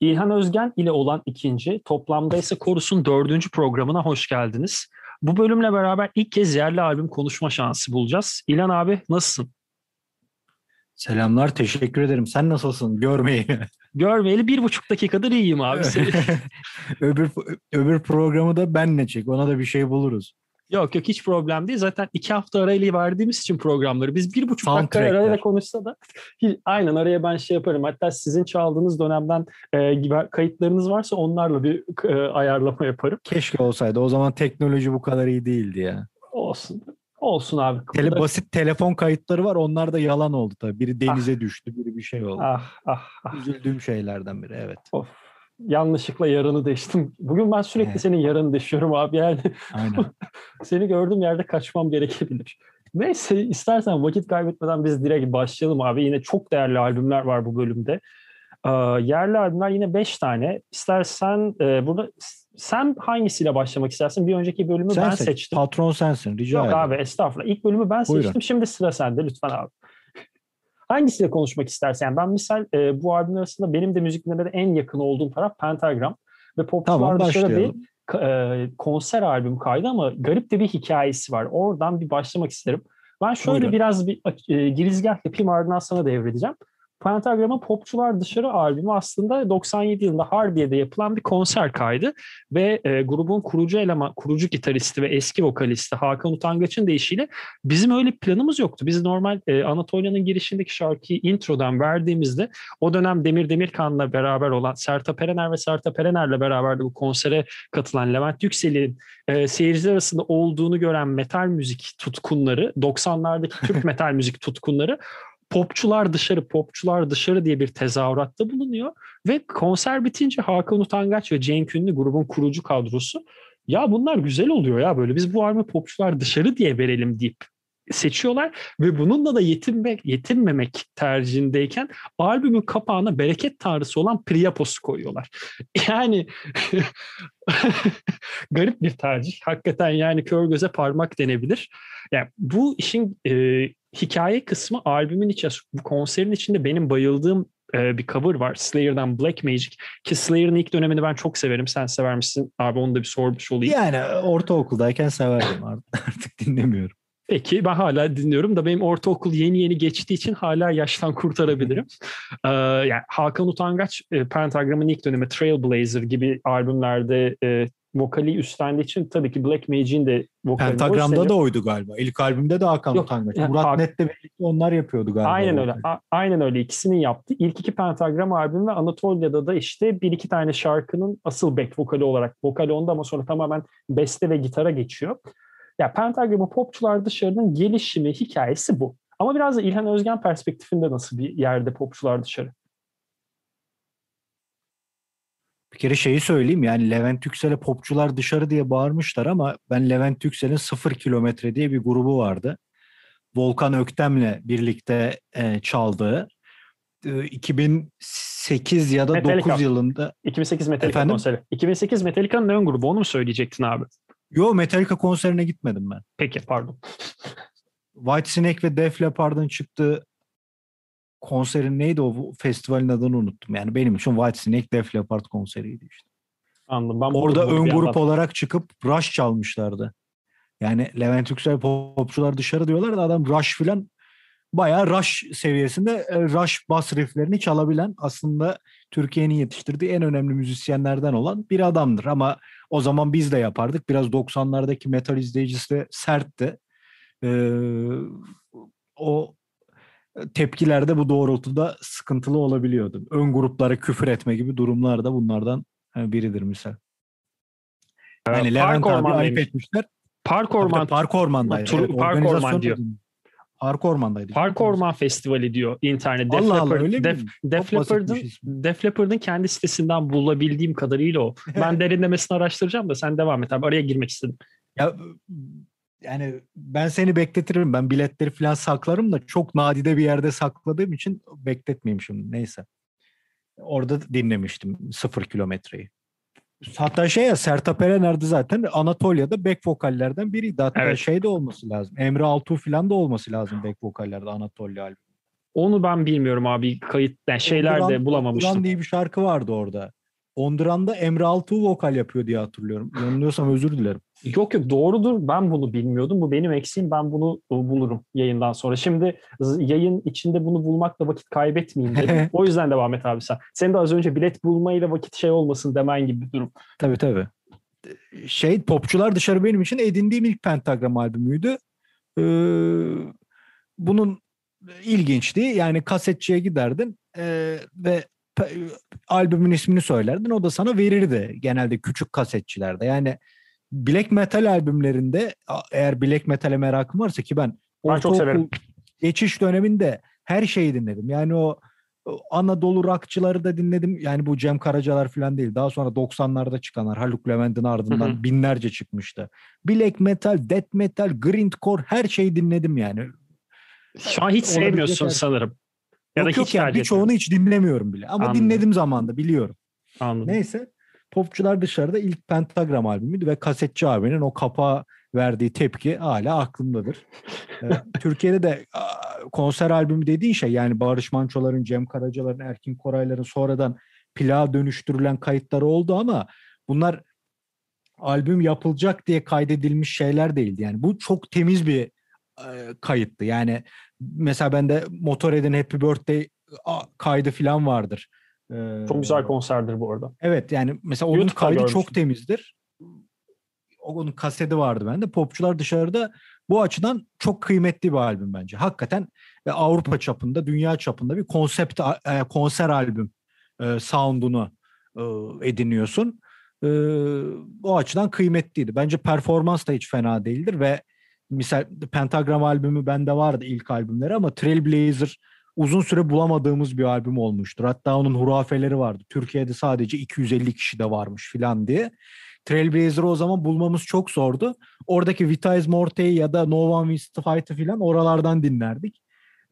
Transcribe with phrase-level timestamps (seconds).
[0.00, 4.88] İlhan Özgen ile olan ikinci, toplamda ise Korus'un dördüncü programına hoş geldiniz.
[5.22, 8.42] Bu bölümle beraber ilk kez yerli albüm konuşma şansı bulacağız.
[8.46, 9.50] İlhan abi nasılsın?
[10.94, 12.26] Selamlar, teşekkür ederim.
[12.26, 13.00] Sen nasılsın?
[13.00, 13.46] Görmeyi.
[13.94, 15.82] Görmeyeli bir buçuk dakikadır iyiyim abi.
[17.00, 17.30] öbür,
[17.72, 19.28] öbür programı da benle çek.
[19.28, 20.34] Ona da bir şey buluruz.
[20.70, 21.78] Yok yok hiç problem değil.
[21.78, 25.96] Zaten iki hafta arayla verdiğimiz için programları biz bir buçuk dakika arayla konuşsa da
[26.64, 27.82] aynen araya ben şey yaparım.
[27.82, 33.18] Hatta sizin çaldığınız dönemden e, kayıtlarınız varsa onlarla bir e, ayarlama yaparım.
[33.24, 34.00] Keşke olsaydı.
[34.00, 36.06] O zaman teknoloji bu kadar iyi değildi ya.
[36.32, 36.82] Olsun.
[37.20, 37.80] Olsun abi.
[37.94, 39.56] Tele, basit telefon kayıtları var.
[39.56, 40.80] Onlar da yalan oldu tabii.
[40.80, 41.40] Biri denize ah.
[41.40, 42.42] düştü, biri bir şey oldu.
[42.44, 43.34] Ah ah ah.
[43.34, 44.78] Üzüldüğüm şeylerden biri evet.
[44.92, 45.08] Of
[45.58, 47.14] yanlışlıkla yarını değiştim.
[47.18, 48.00] Bugün ben sürekli evet.
[48.00, 49.38] senin yarını değişiyorum abi yani.
[49.72, 50.04] Aynen.
[50.62, 52.58] Seni gördüğüm yerde kaçmam gerekebilir.
[52.94, 56.04] Neyse istersen vakit kaybetmeden biz direkt başlayalım abi.
[56.04, 58.00] Yine çok değerli albümler var bu bölümde.
[58.66, 58.70] Ee,
[59.02, 60.62] yerli albümler yine 5 tane.
[60.72, 62.10] İstersen e, burada
[62.56, 64.26] sen hangisiyle başlamak istersin?
[64.26, 65.28] Bir önceki bölümü sen ben seç.
[65.28, 65.56] seçtim.
[65.56, 66.70] Patron sensin rica ederim.
[66.70, 67.48] Yok abi estağfurullah.
[67.48, 68.22] İlk bölümü ben Buyurun.
[68.22, 68.42] seçtim.
[68.42, 69.68] Şimdi sıra sende lütfen abi.
[70.88, 72.06] Hangisiyle konuşmak istersen.
[72.06, 75.58] Yani ben misal e, bu albüm arasında benim de müzik dinlemede en yakın olduğum taraf
[75.58, 76.16] Pentagram.
[76.58, 77.74] Ve Popçular tamam, dışarı bir
[78.20, 81.48] e, konser albüm kaydı ama garip de bir hikayesi var.
[81.50, 82.82] Oradan bir başlamak isterim.
[83.22, 83.72] Ben şöyle Buyurun.
[83.72, 86.56] biraz bir e, girizgah yapayım ardından sana devredeceğim.
[87.02, 92.12] Pentagram'ın Popçular Dışarı albümü aslında 97 yılında Harbiye'de yapılan bir konser kaydı
[92.52, 97.28] ve e, grubun kurucu eleman, kurucu gitaristi ve eski vokalisti Hakan Utangaç'ın deyişiyle
[97.64, 98.86] bizim öyle planımız yoktu.
[98.86, 105.18] Biz normal e, Anatolia'nın girişindeki şarkıyı introdan verdiğimizde o dönem Demir Demirkan'la beraber olan Sertab
[105.18, 110.80] Erener ve Sertab Erener'le beraber de bu konsere katılan Levent Yüksel'in e, seyirciler arasında olduğunu
[110.80, 114.98] gören metal müzik tutkunları, 90'lardaki Türk metal müzik tutkunları
[115.50, 118.92] popçular dışarı, popçular dışarı diye bir tezahüratta bulunuyor.
[119.28, 123.24] Ve konser bitince Hakan Utangaç ve Cenk Ünlü grubun kurucu kadrosu
[123.68, 127.36] ya bunlar güzel oluyor ya böyle biz bu albümü popçular dışarı diye verelim deyip
[127.90, 131.88] seçiyorlar ve bununla da yetinmek, yetinmemek tercihindeyken
[132.18, 135.28] albümün kapağına bereket tanrısı olan Priapos'u koyuyorlar.
[135.88, 136.26] Yani
[138.50, 139.40] garip bir tercih.
[139.44, 141.68] Hakikaten yani kör göze parmak denebilir.
[142.12, 143.64] Yani bu işin e,
[143.96, 148.54] hikaye kısmı albümün içi, bu konserin içinde benim bayıldığım e, bir cover var.
[148.54, 149.70] Slayer'dan Black Magic.
[150.04, 151.66] Ki Slayer'ın ilk dönemini ben çok severim.
[151.66, 152.52] Sen sever misin?
[152.58, 153.74] Abi onu da bir sormuş olayım.
[153.74, 156.96] Yani ortaokuldayken severdim artık dinlemiyorum.
[157.28, 161.86] Peki ben hala dinliyorum da benim ortaokul yeni yeni geçtiği için hala yaştan kurtarabilirim.
[162.44, 169.08] ee, yani Hakan Utangaç e, Pentagram'ın ilk dönemi Trailblazer gibi albümlerde e, vokali üstlendiği için
[169.08, 170.68] tabii ki Black Magic'in de vokali.
[170.68, 171.92] Pentagram'da da oydu galiba.
[171.98, 173.36] İlk albümde de Hakan Yok, Utangaç.
[173.36, 173.78] Yani, Murat Hak...
[173.78, 175.30] Net'le birlikte onlar yapıyordu galiba.
[175.30, 175.74] Aynen öyle.
[175.84, 176.60] A- aynen öyle.
[176.60, 177.34] İkisinin yaptı.
[177.38, 182.04] İlk iki Pentagram albüm ve Anatolia'da da işte bir iki tane şarkının asıl back vokali
[182.04, 182.36] olarak.
[182.44, 185.16] Vokali onda ama sonra tamamen beste ve gitara geçiyor.
[185.78, 188.96] Ya Pentagram'ın popçular dışarının gelişimi hikayesi bu.
[189.18, 192.52] Ama biraz da İlhan Özgen perspektifinde nasıl bir yerde popçular dışarı?
[195.72, 200.56] Bir kere şeyi söyleyeyim yani Levent Yüksel'e popçular dışarı diye bağırmışlar ama ben Levent Yüksel'in
[200.56, 202.58] sıfır kilometre diye bir grubu vardı.
[203.36, 206.28] Volkan Öktem'le birlikte e, çaldığı.
[207.06, 209.50] E, 2008 ya da Metallica.
[209.50, 210.12] 9 yılında.
[210.24, 211.12] 2008 Metallica Efendim?
[211.12, 211.40] konseri.
[211.50, 213.84] 2008 Metallica'nın ön grubu onu mu söyleyecektin abi?
[214.30, 216.00] Yo Metallica konserine gitmedim ben.
[216.16, 216.78] Peki pardon.
[217.94, 220.06] White Snake ve Def Leppard'ın çıktığı
[221.20, 223.54] konserin neydi o festivalin adını unuttum.
[223.54, 226.08] Yani benim için White Snake Def Leppard konseriydi işte.
[226.68, 227.00] Anladım.
[227.00, 228.02] Ben Orada ön grup anladım.
[228.02, 229.94] olarak çıkıp Rush çalmışlardı.
[230.60, 233.90] Yani Levent Yüksel popçular dışarı diyorlar da adam Rush filan
[234.52, 238.58] bayağı Rush seviyesinde e, Rush bas rifflerini çalabilen aslında
[238.90, 242.04] Türkiye'nin yetiştirdiği en önemli müzisyenlerden olan bir adamdır.
[242.04, 242.36] Ama
[242.70, 243.88] o zaman biz de yapardık.
[243.88, 246.58] Biraz 90'lardaki metal izleyicisi de sertti.
[247.24, 247.50] Ee,
[248.96, 249.34] o
[250.34, 253.02] tepkilerde bu doğrultuda sıkıntılı olabiliyordu.
[253.10, 255.64] Ön gruplara küfür etme gibi durumlar da bunlardan
[255.96, 256.74] biridir misal.
[258.28, 259.84] Yani Levent abi ayıp etmişler.
[260.24, 260.86] Park Orman.
[260.86, 261.64] Park Orman'daydı.
[261.64, 262.78] Tur, evet, Park Orman diyor.
[263.58, 264.32] Park Orman'daydı.
[264.32, 266.32] Park Orman Festivali diyor internet.
[266.32, 267.28] Def Allah Allah öyle Def, mi?
[267.44, 271.34] Def Leppard'ın Def Leppard'ın kendi sitesinden bulabildiğim kadarıyla o.
[271.56, 273.66] ben derinlemesine araştıracağım da sen devam et abi.
[273.66, 274.38] Araya girmek istedim.
[274.78, 274.96] Ya
[276.02, 277.72] yani ben seni bekletirim.
[277.72, 282.32] Ben biletleri falan saklarım da çok nadide bir yerde sakladığım için bekletmeyeyim şimdi.
[282.32, 282.64] Neyse.
[283.56, 285.88] Orada dinlemiştim sıfır kilometreyi.
[286.76, 290.62] Hatta şey ya Sertab Erener'de zaten Anatolia'da back vokallerden biriydi.
[290.62, 290.98] Hatta evet.
[290.98, 291.98] şey de olması lazım.
[291.98, 294.96] Emre Altuğ falan da olması lazım back vokallerde Anatolia albümü.
[295.54, 296.80] Onu ben bilmiyorum abi.
[296.80, 298.50] Kayıt yani şeyler de bulamamıştım.
[298.50, 299.92] Onduran diye bir şarkı vardı orada.
[300.38, 302.92] Onduran'da Emre Altuğ vokal yapıyor diye hatırlıyorum.
[302.96, 304.00] Yanılıyorsam özür dilerim.
[304.24, 305.18] Yok yok doğrudur.
[305.28, 306.20] Ben bunu bilmiyordum.
[306.20, 306.90] Bu benim eksiğim.
[306.90, 308.76] Ben bunu bulurum yayından sonra.
[308.76, 309.20] Şimdi
[309.58, 312.16] yayın içinde bunu bulmakla vakit kaybetmeyeyim dedim.
[312.32, 313.38] o yüzden devam et abi sen.
[313.54, 316.52] Senin de az önce bilet bulmayla vakit şey olmasın demen gibi bir durum.
[316.78, 317.26] Tabii tabii.
[318.26, 321.56] Şey popçular dışarı benim için edindiğim ilk pentagram albümüydü.
[322.18, 322.22] Ee,
[323.78, 324.18] bunun
[324.84, 325.40] ilginçti.
[325.40, 328.04] Yani kasetçiye giderdin e, ve
[329.08, 330.30] albümün ismini söylerdin.
[330.30, 332.86] O da sana verirdi genelde küçük kasetçilerde.
[332.86, 333.18] Yani
[333.72, 335.34] black metal albümlerinde
[335.72, 337.58] eğer black metal'e merakım varsa ki ben,
[337.88, 338.48] ben çok severim.
[339.00, 341.10] geçiş döneminde her şeyi dinledim.
[341.10, 341.58] Yani o
[342.30, 343.98] Anadolu rockçıları da dinledim.
[344.00, 345.54] Yani bu Cem Karacalar falan değil.
[345.54, 346.98] Daha sonra 90'larda çıkanlar.
[346.98, 348.22] Haluk Levent'in ardından hı hı.
[348.22, 349.30] binlerce çıkmıştı.
[349.68, 353.06] Black metal, death metal, grindcore her şeyi dinledim yani.
[353.98, 355.56] Şu an hiç sevmiyorsun sanırım.
[356.18, 358.06] Ya da yok yani birçoğunu hiç dinlemiyorum bile.
[358.06, 358.44] Ama Anladım.
[358.44, 359.56] dinledim zamanda biliyorum.
[360.00, 360.32] Anladım.
[360.32, 360.70] Neyse.
[361.10, 364.84] Popçular dışarıda ilk Pentagram albümüydü ve kasetçi abinin o kapağa
[365.14, 367.06] verdiği tepki hala aklımdadır.
[367.62, 367.68] ee,
[368.00, 368.66] Türkiye'de de
[369.32, 373.76] konser albümü dediğin şey yani Barış Manço'ların, Cem Karacalar'ın, Erkin Koraylar'ın sonradan
[374.14, 376.26] plağa dönüştürülen kayıtları oldu ama
[376.68, 377.02] bunlar
[377.98, 380.62] albüm yapılacak diye kaydedilmiş şeyler değildi.
[380.62, 381.90] Yani bu çok temiz bir
[382.38, 382.50] e,
[382.80, 383.24] kayıttı.
[383.24, 383.64] Yani
[384.00, 386.28] mesela bende Motorhead'in Happy Birthday
[386.98, 388.08] kaydı falan vardır.
[388.52, 390.12] Ee, çok güzel konserdir bu arada.
[390.20, 391.82] Evet yani mesela onun YouTube'da kaydı görmüştüm.
[391.82, 392.54] çok temizdir.
[393.78, 395.10] Onun kaseti vardı bende.
[395.10, 396.12] Popçular dışarıda
[396.48, 398.56] bu açıdan çok kıymetli bir albüm bence.
[398.56, 399.08] Hakikaten
[399.46, 403.10] e, Avrupa çapında, dünya çapında bir konsept e, konser albüm
[403.60, 404.50] e, sound'unu
[405.42, 406.20] ediniyorsun.
[407.62, 408.74] O açıdan kıymetliydi.
[408.76, 410.82] Bence performans da hiç fena değildir ve
[411.30, 415.18] misal Pentagram albümü bende vardı ilk albümleri ama Trailblazer
[415.56, 417.64] uzun süre bulamadığımız bir albüm olmuştur.
[417.64, 419.04] Hatta onun hurafeleri vardı.
[419.08, 421.90] Türkiye'de sadece 250 kişi de varmış filan diye.
[422.44, 424.54] Trailblazer'ı o zaman bulmamız çok zordu.
[424.86, 429.02] Oradaki Vitize Morte'yi ya da No One Wins to Fight'ı filan oralardan dinlerdik.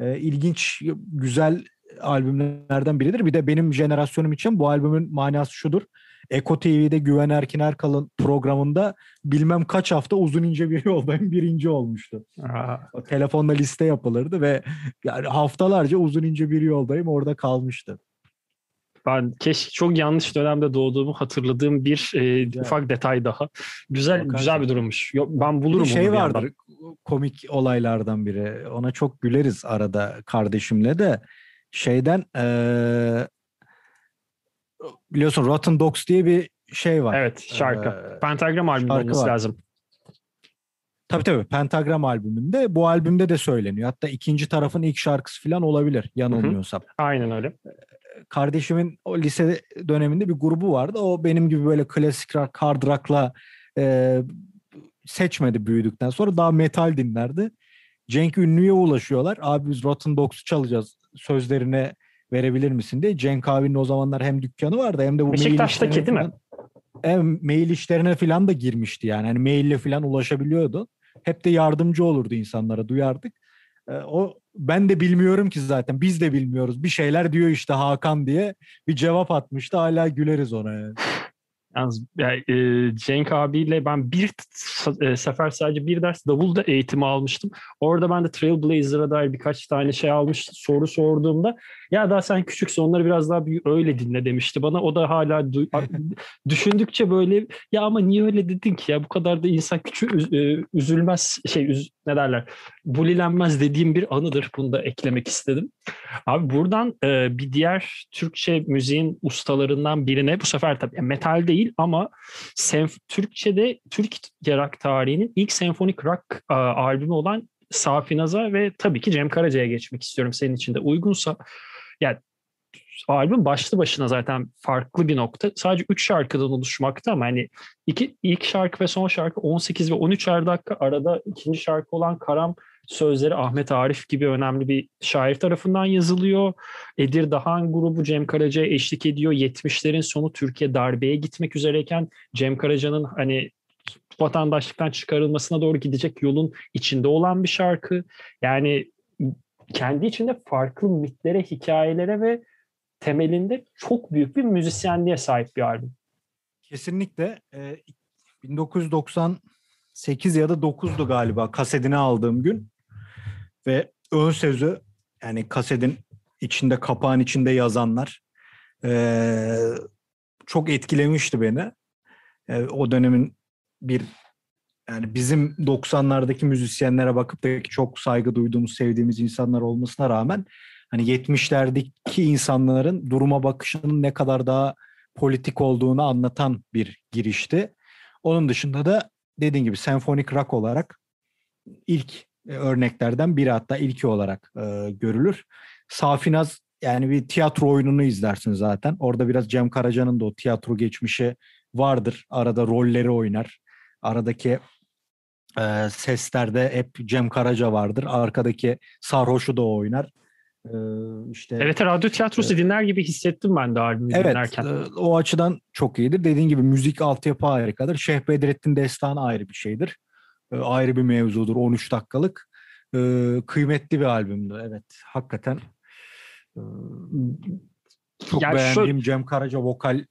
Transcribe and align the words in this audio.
Ee, 0.01 0.19
ilginç, 0.19 0.83
güzel 1.13 1.65
albümlerden 2.01 3.01
biridir. 3.01 3.27
Bir 3.27 3.35
de 3.35 3.47
benim 3.47 3.75
jenerasyonum 3.75 4.33
için 4.33 4.59
bu 4.59 4.69
albümün 4.69 5.15
manası 5.15 5.53
şudur. 5.53 5.83
Eko 6.31 6.59
TV'de 6.59 6.99
Güven 6.99 7.31
Erkin 7.31 7.61
Erkal'ın 7.61 8.11
programında 8.19 8.95
bilmem 9.25 9.65
kaç 9.65 9.93
hafta 9.93 10.17
uzun 10.17 10.43
ince 10.43 10.71
bir 10.71 10.85
yoldayım 10.85 11.31
birinci 11.31 11.69
olmuştu. 11.69 12.25
O 12.93 13.03
telefonla 13.03 13.53
liste 13.53 13.85
yapılırdı 13.85 14.41
ve 14.41 14.63
yani 15.05 15.27
haftalarca 15.27 15.99
uzun 15.99 16.23
ince 16.23 16.51
bir 16.51 16.61
yoldayım 16.63 17.09
orada 17.09 17.35
kalmıştı. 17.35 17.99
Ben 19.07 19.33
keşke 19.41 19.71
çok 19.71 19.99
yanlış 19.99 20.37
dönemde 20.37 20.75
doğduğumu 20.75 21.13
hatırladığım 21.13 21.85
bir 21.85 22.13
e, 22.15 22.61
ufak 22.61 22.89
detay 22.89 23.25
daha. 23.25 23.49
Güzel 23.91 24.21
Bakarsın. 24.21 24.37
güzel 24.37 24.61
bir 24.63 24.69
durummuş. 24.69 25.15
Yok, 25.15 25.29
ben 25.31 25.63
bulurum 25.63 25.85
bir 25.85 25.89
şey 25.89 26.13
vardır 26.13 26.43
yandan. 26.43 26.97
komik 27.05 27.45
olaylardan 27.49 28.27
biri. 28.27 28.69
Ona 28.69 28.91
çok 28.91 29.21
güleriz 29.21 29.65
arada 29.65 30.17
kardeşimle 30.27 30.99
de. 30.99 31.21
Şeyden 31.71 32.25
e, 32.37 32.45
biliyorsun 35.11 35.45
Rotten 35.47 35.81
Dogs 35.81 36.07
diye 36.07 36.25
bir 36.25 36.51
şey 36.73 37.05
var. 37.05 37.21
Evet 37.21 37.47
şarkı. 37.53 37.89
Ee, 37.89 38.21
Pentagram 38.21 38.69
albümü 38.69 38.93
olması 38.93 39.23
var. 39.23 39.29
lazım. 39.29 39.59
Tabii 41.09 41.25
tabii 41.25 41.45
Pentagram 41.45 42.05
albümünde 42.05 42.75
bu 42.75 42.89
albümde 42.89 43.29
de 43.29 43.39
söyleniyor. 43.39 43.87
Hatta 43.87 44.09
ikinci 44.09 44.49
tarafın 44.49 44.83
ilk 44.83 44.99
şarkısı 44.99 45.43
falan 45.43 45.63
olabilir 45.63 46.11
yanılmıyorsam. 46.15 46.81
Hı 46.81 46.85
hı. 46.85 47.07
Aynen 47.07 47.31
öyle. 47.31 47.47
Ee, 47.47 47.71
kardeşimin 48.29 48.99
o 49.05 49.19
lise 49.19 49.61
döneminde 49.89 50.29
bir 50.29 50.35
grubu 50.35 50.73
vardı. 50.73 50.99
O 50.99 51.25
benim 51.25 51.49
gibi 51.49 51.67
böyle 51.67 51.89
klasik 51.89 52.37
rock, 52.37 52.57
hard 52.57 52.83
rock'la 52.83 53.33
e, 53.79 54.19
seçmedi 55.07 55.67
büyüdükten 55.67 56.11
sonra 56.11 56.37
daha 56.37 56.51
metal 56.51 56.97
dinlerdi. 56.97 57.51
Cenk 58.09 58.39
Ünlü'ye 58.39 58.73
ulaşıyorlar. 58.73 59.39
Abi 59.41 59.71
biz 59.71 59.85
Rotten 59.85 60.17
Dogs'u 60.17 60.45
çalacağız. 60.45 60.99
Sözlerine 61.17 61.95
verebilir 62.33 62.73
misin 62.73 63.03
diye. 63.03 63.17
Cenk 63.17 63.49
abinin 63.49 63.75
o 63.75 63.85
zamanlar 63.85 64.23
hem 64.23 64.43
dükkanı 64.43 64.77
vardı 64.77 65.03
hem 65.03 65.19
de 65.19 65.27
bu 65.27 65.33
Beşiktaş'taki 65.33 66.07
değil 66.07 66.19
mi? 66.19 66.31
Hem 67.03 67.39
mail 67.43 67.71
işlerine 67.71 68.15
falan 68.15 68.49
da 68.49 68.53
girmişti 68.53 69.07
yani. 69.07 69.27
Hani 69.27 69.39
maille 69.39 69.79
falan 69.79 70.03
ulaşabiliyordu. 70.03 70.89
Hep 71.23 71.45
de 71.45 71.51
yardımcı 71.51 72.05
olurdu 72.05 72.35
insanlara 72.35 72.89
duyardık. 72.89 73.33
Ee, 73.89 73.93
o 73.93 74.39
ben 74.55 74.89
de 74.89 75.01
bilmiyorum 75.01 75.51
ki 75.51 75.61
zaten 75.61 76.01
biz 76.01 76.21
de 76.21 76.33
bilmiyoruz. 76.33 76.83
Bir 76.83 76.89
şeyler 76.89 77.33
diyor 77.33 77.49
işte 77.49 77.73
Hakan 77.73 78.27
diye 78.27 78.55
bir 78.89 78.97
cevap 78.97 79.31
atmıştı. 79.31 79.77
Hala 79.77 80.09
güleriz 80.09 80.53
ona 80.53 80.73
yani. 80.73 80.95
Yalnız 81.77 82.05
yani, 82.19 82.45
e, 82.49 82.97
Cenk 82.97 83.33
abiyle 83.33 83.85
ben 83.85 84.13
bir 84.13 84.31
e, 85.01 85.17
sefer 85.17 85.51
sadece 85.51 85.87
bir 85.87 86.03
ders 86.03 86.27
davulda 86.27 86.63
eğitimi 86.63 87.07
almıştım. 87.07 87.51
Orada 87.81 88.11
ben 88.11 88.25
de 88.25 88.31
Trailblazer'a 88.31 89.11
dair 89.11 89.33
birkaç 89.33 89.67
tane 89.67 89.93
şey 89.93 90.11
almış 90.11 90.49
soru 90.53 90.87
sorduğumda 90.87 91.57
ya 91.91 92.11
daha 92.11 92.23
sen 92.23 92.43
küçüksün 92.43 92.83
onları 92.83 93.05
biraz 93.05 93.31
daha 93.31 93.47
büyük 93.47 93.67
öyle 93.67 93.99
dinle 93.99 94.25
demişti 94.25 94.63
bana. 94.63 94.83
O 94.83 94.95
da 94.95 95.11
hala 95.11 95.47
düşündükçe 96.49 97.11
böyle 97.11 97.47
ya 97.73 97.83
ama 97.83 98.01
niye 98.01 98.23
öyle 98.23 98.49
dedin 98.49 98.75
ki 98.75 98.93
ya 98.93 99.05
bu 99.05 99.09
kadar 99.09 99.43
da 99.43 99.49
insan 99.49 99.79
küçük 99.79 100.33
e, 100.33 100.65
üzülmez 100.75 101.39
şey 101.47 101.71
üz, 101.71 101.91
ne 102.07 102.17
derler 102.17 102.45
bulilenmez 102.85 103.61
dediğim 103.61 103.95
bir 103.95 104.17
anıdır. 104.17 104.51
Bunu 104.57 104.73
da 104.73 104.83
eklemek 104.83 105.29
istedim. 105.29 105.73
Abi 106.27 106.55
buradan 106.55 106.95
e, 107.05 107.39
bir 107.39 107.53
diğer 107.53 108.07
Türkçe 108.11 108.65
müziğin 108.67 109.19
ustalarından 109.23 110.07
birine 110.07 110.41
bu 110.41 110.47
sefer 110.47 110.81
tabii 110.81 111.01
metal 111.01 111.47
değil 111.47 111.73
ama 111.77 112.09
senf 112.55 112.97
Türkçe'de 113.09 113.81
Türk 113.91 114.17
rock 114.49 114.81
tarihinin 114.81 115.33
ilk 115.37 115.53
senfonik 115.53 116.05
rock 116.05 116.25
e, 116.51 116.55
albümü 116.55 117.13
olan 117.13 117.49
Safi 117.71 118.17
Naz'a 118.17 118.53
ve 118.53 118.73
tabii 118.79 119.01
ki 119.01 119.11
Cem 119.11 119.29
Karaca'ya 119.29 119.67
geçmek 119.67 120.03
istiyorum 120.03 120.33
senin 120.33 120.55
için 120.55 120.75
de 120.75 120.79
uygunsa. 120.79 121.37
Yani 122.01 122.17
albüm 123.09 123.45
başlı 123.45 123.79
başına 123.79 124.09
zaten 124.09 124.47
farklı 124.57 125.09
bir 125.09 125.17
nokta. 125.17 125.51
Sadece 125.57 125.85
3 125.89 126.07
şarkıdan 126.07 126.51
oluşmakta 126.51 127.13
ama 127.13 127.25
hani 127.25 127.49
iki, 127.87 128.17
ilk 128.23 128.45
şarkı 128.45 128.85
ve 128.85 128.89
son 128.89 129.09
şarkı 129.09 129.41
18 129.41 129.91
ve 129.91 129.95
13 129.95 130.27
dakika 130.27 130.77
arada 130.81 131.23
ikinci 131.27 131.59
şarkı 131.59 131.97
olan 131.97 132.19
Karam 132.19 132.55
sözleri 132.87 133.35
Ahmet 133.35 133.73
Arif 133.73 134.09
gibi 134.09 134.29
önemli 134.29 134.69
bir 134.69 134.89
şair 135.01 135.35
tarafından 135.35 135.85
yazılıyor. 135.85 136.53
Edir 136.99 137.31
Dahan 137.31 137.73
grubu 137.73 138.05
Cem 138.05 138.27
Karaca'ya 138.27 138.67
eşlik 138.67 139.07
ediyor. 139.07 139.33
70'lerin 139.33 140.03
sonu 140.03 140.33
Türkiye 140.33 140.75
darbeye 140.75 141.17
gitmek 141.17 141.57
üzereyken 141.57 142.09
Cem 142.35 142.57
Karaca'nın 142.57 143.05
hani 143.05 143.51
vatandaşlıktan 144.21 144.91
çıkarılmasına 144.91 145.61
doğru 145.61 145.79
gidecek 145.79 146.23
yolun 146.23 146.53
içinde 146.75 147.09
olan 147.09 147.43
bir 147.43 147.49
şarkı. 147.49 148.05
Yani 148.43 148.91
kendi 149.75 150.07
içinde 150.07 150.41
farklı 150.47 150.89
mitlere, 150.89 151.43
hikayelere 151.43 152.21
ve 152.21 152.43
temelinde 153.01 153.65
çok 153.75 154.13
büyük 154.13 154.37
bir 154.37 154.43
müzisyenliğe 154.43 155.17
sahip 155.17 155.57
bir 155.57 155.63
albüm. 155.63 155.93
Kesinlikle. 156.63 157.41
E, 157.55 157.77
1998 158.43 160.37
ya 160.37 160.49
da 160.49 160.53
9'du 160.53 161.07
galiba 161.07 161.51
kasetini 161.51 161.97
aldığım 161.97 162.43
gün 162.43 162.69
ve 163.67 163.93
ön 164.13 164.31
sözü 164.31 164.81
yani 165.23 165.49
kasetin 165.49 165.99
içinde 166.41 166.81
kapağın 166.81 167.21
içinde 167.21 167.51
yazanlar 167.51 168.23
e, 168.85 169.57
çok 170.47 170.71
etkilemişti 170.71 171.41
beni. 171.41 171.73
E, 172.49 172.63
o 172.63 172.91
dönemin 172.91 173.37
bir 173.83 174.03
yani 174.89 175.15
bizim 175.15 175.55
90'lardaki 175.59 176.45
müzisyenlere 176.45 177.15
bakıp 177.15 177.45
da 177.45 177.63
çok 177.63 177.99
saygı 177.99 178.35
duyduğumuz, 178.35 178.75
sevdiğimiz 178.75 179.21
insanlar 179.21 179.61
olmasına 179.61 180.11
rağmen 180.11 180.47
hani 180.91 181.03
70'lerdeki 181.03 182.23
insanların 182.23 183.11
duruma 183.11 183.43
bakışının 183.43 184.03
ne 184.03 184.15
kadar 184.15 184.47
daha 184.47 184.75
politik 185.15 185.61
olduğunu 185.61 186.03
anlatan 186.03 186.65
bir 186.75 187.03
girişti. 187.13 187.75
Onun 188.23 188.49
dışında 188.49 188.85
da 188.85 189.11
dediğim 189.41 189.65
gibi 189.65 189.77
senfonik 189.77 190.33
rock 190.33 190.55
olarak 190.55 191.01
ilk 191.87 192.27
e, 192.49 192.53
örneklerden 192.53 193.37
biri 193.37 193.51
hatta 193.51 193.77
ilki 193.77 194.07
olarak 194.07 194.53
e, 194.57 194.91
görülür. 194.91 195.45
Safinaz 195.89 196.61
yani 196.83 197.11
bir 197.11 197.29
tiyatro 197.29 197.71
oyununu 197.71 198.03
izlersin 198.03 198.53
zaten. 198.53 198.97
Orada 199.01 199.29
biraz 199.29 199.49
Cem 199.49 199.71
Karaca'nın 199.71 200.21
da 200.21 200.25
o 200.25 200.35
tiyatro 200.35 200.77
geçmişi 200.77 201.37
vardır. 201.75 202.27
Arada 202.31 202.67
rolleri 202.67 203.11
oynar. 203.11 203.59
Aradaki 204.03 204.59
e, 205.59 205.89
seslerde 205.91 206.71
hep 206.75 207.09
Cem 207.09 207.29
Karaca 207.29 207.73
vardır. 207.73 208.05
Arkadaki 208.09 208.79
sarhoşu 209.01 209.57
da 209.57 209.63
oynar. 209.63 210.11
E, 210.73 210.77
işte 211.31 211.59
Evet 211.61 211.81
radyo 211.81 212.11
tiyatrosu 212.11 212.55
e, 212.55 212.57
dinler 212.57 212.83
gibi 212.83 213.05
hissettim 213.05 213.57
ben 213.57 213.75
de 213.75 213.81
albümü 213.81 214.13
evet, 214.15 214.27
dinlerken. 214.27 214.67
Evet 214.67 214.89
o 214.97 215.17
açıdan 215.17 215.61
çok 215.73 215.99
iyidir. 215.99 216.25
Dediğin 216.25 216.49
gibi 216.49 216.63
müzik 216.63 217.01
altyapı 217.01 217.47
harikadır. 217.47 217.97
Şeyh 217.97 218.29
Bedrettin 218.29 218.77
Destanı 218.77 219.25
ayrı 219.25 219.49
bir 219.49 219.55
şeydir. 219.55 219.97
E, 220.53 220.57
ayrı 220.57 220.97
bir 220.97 221.03
mevzudur 221.03 221.57
13 221.57 221.93
dakikalık. 221.93 222.49
E, 222.95 223.33
kıymetli 223.47 224.01
bir 224.01 224.05
albümdü 224.05 224.63
evet. 224.69 224.85
Hakikaten 225.05 225.61
e, 226.57 226.63
çok 228.31 228.43
yani 228.43 228.57
beğendiğim 228.57 228.99
şu... 228.99 229.05
Cem 229.05 229.25
Karaca 229.25 229.63
vokal 229.63 230.05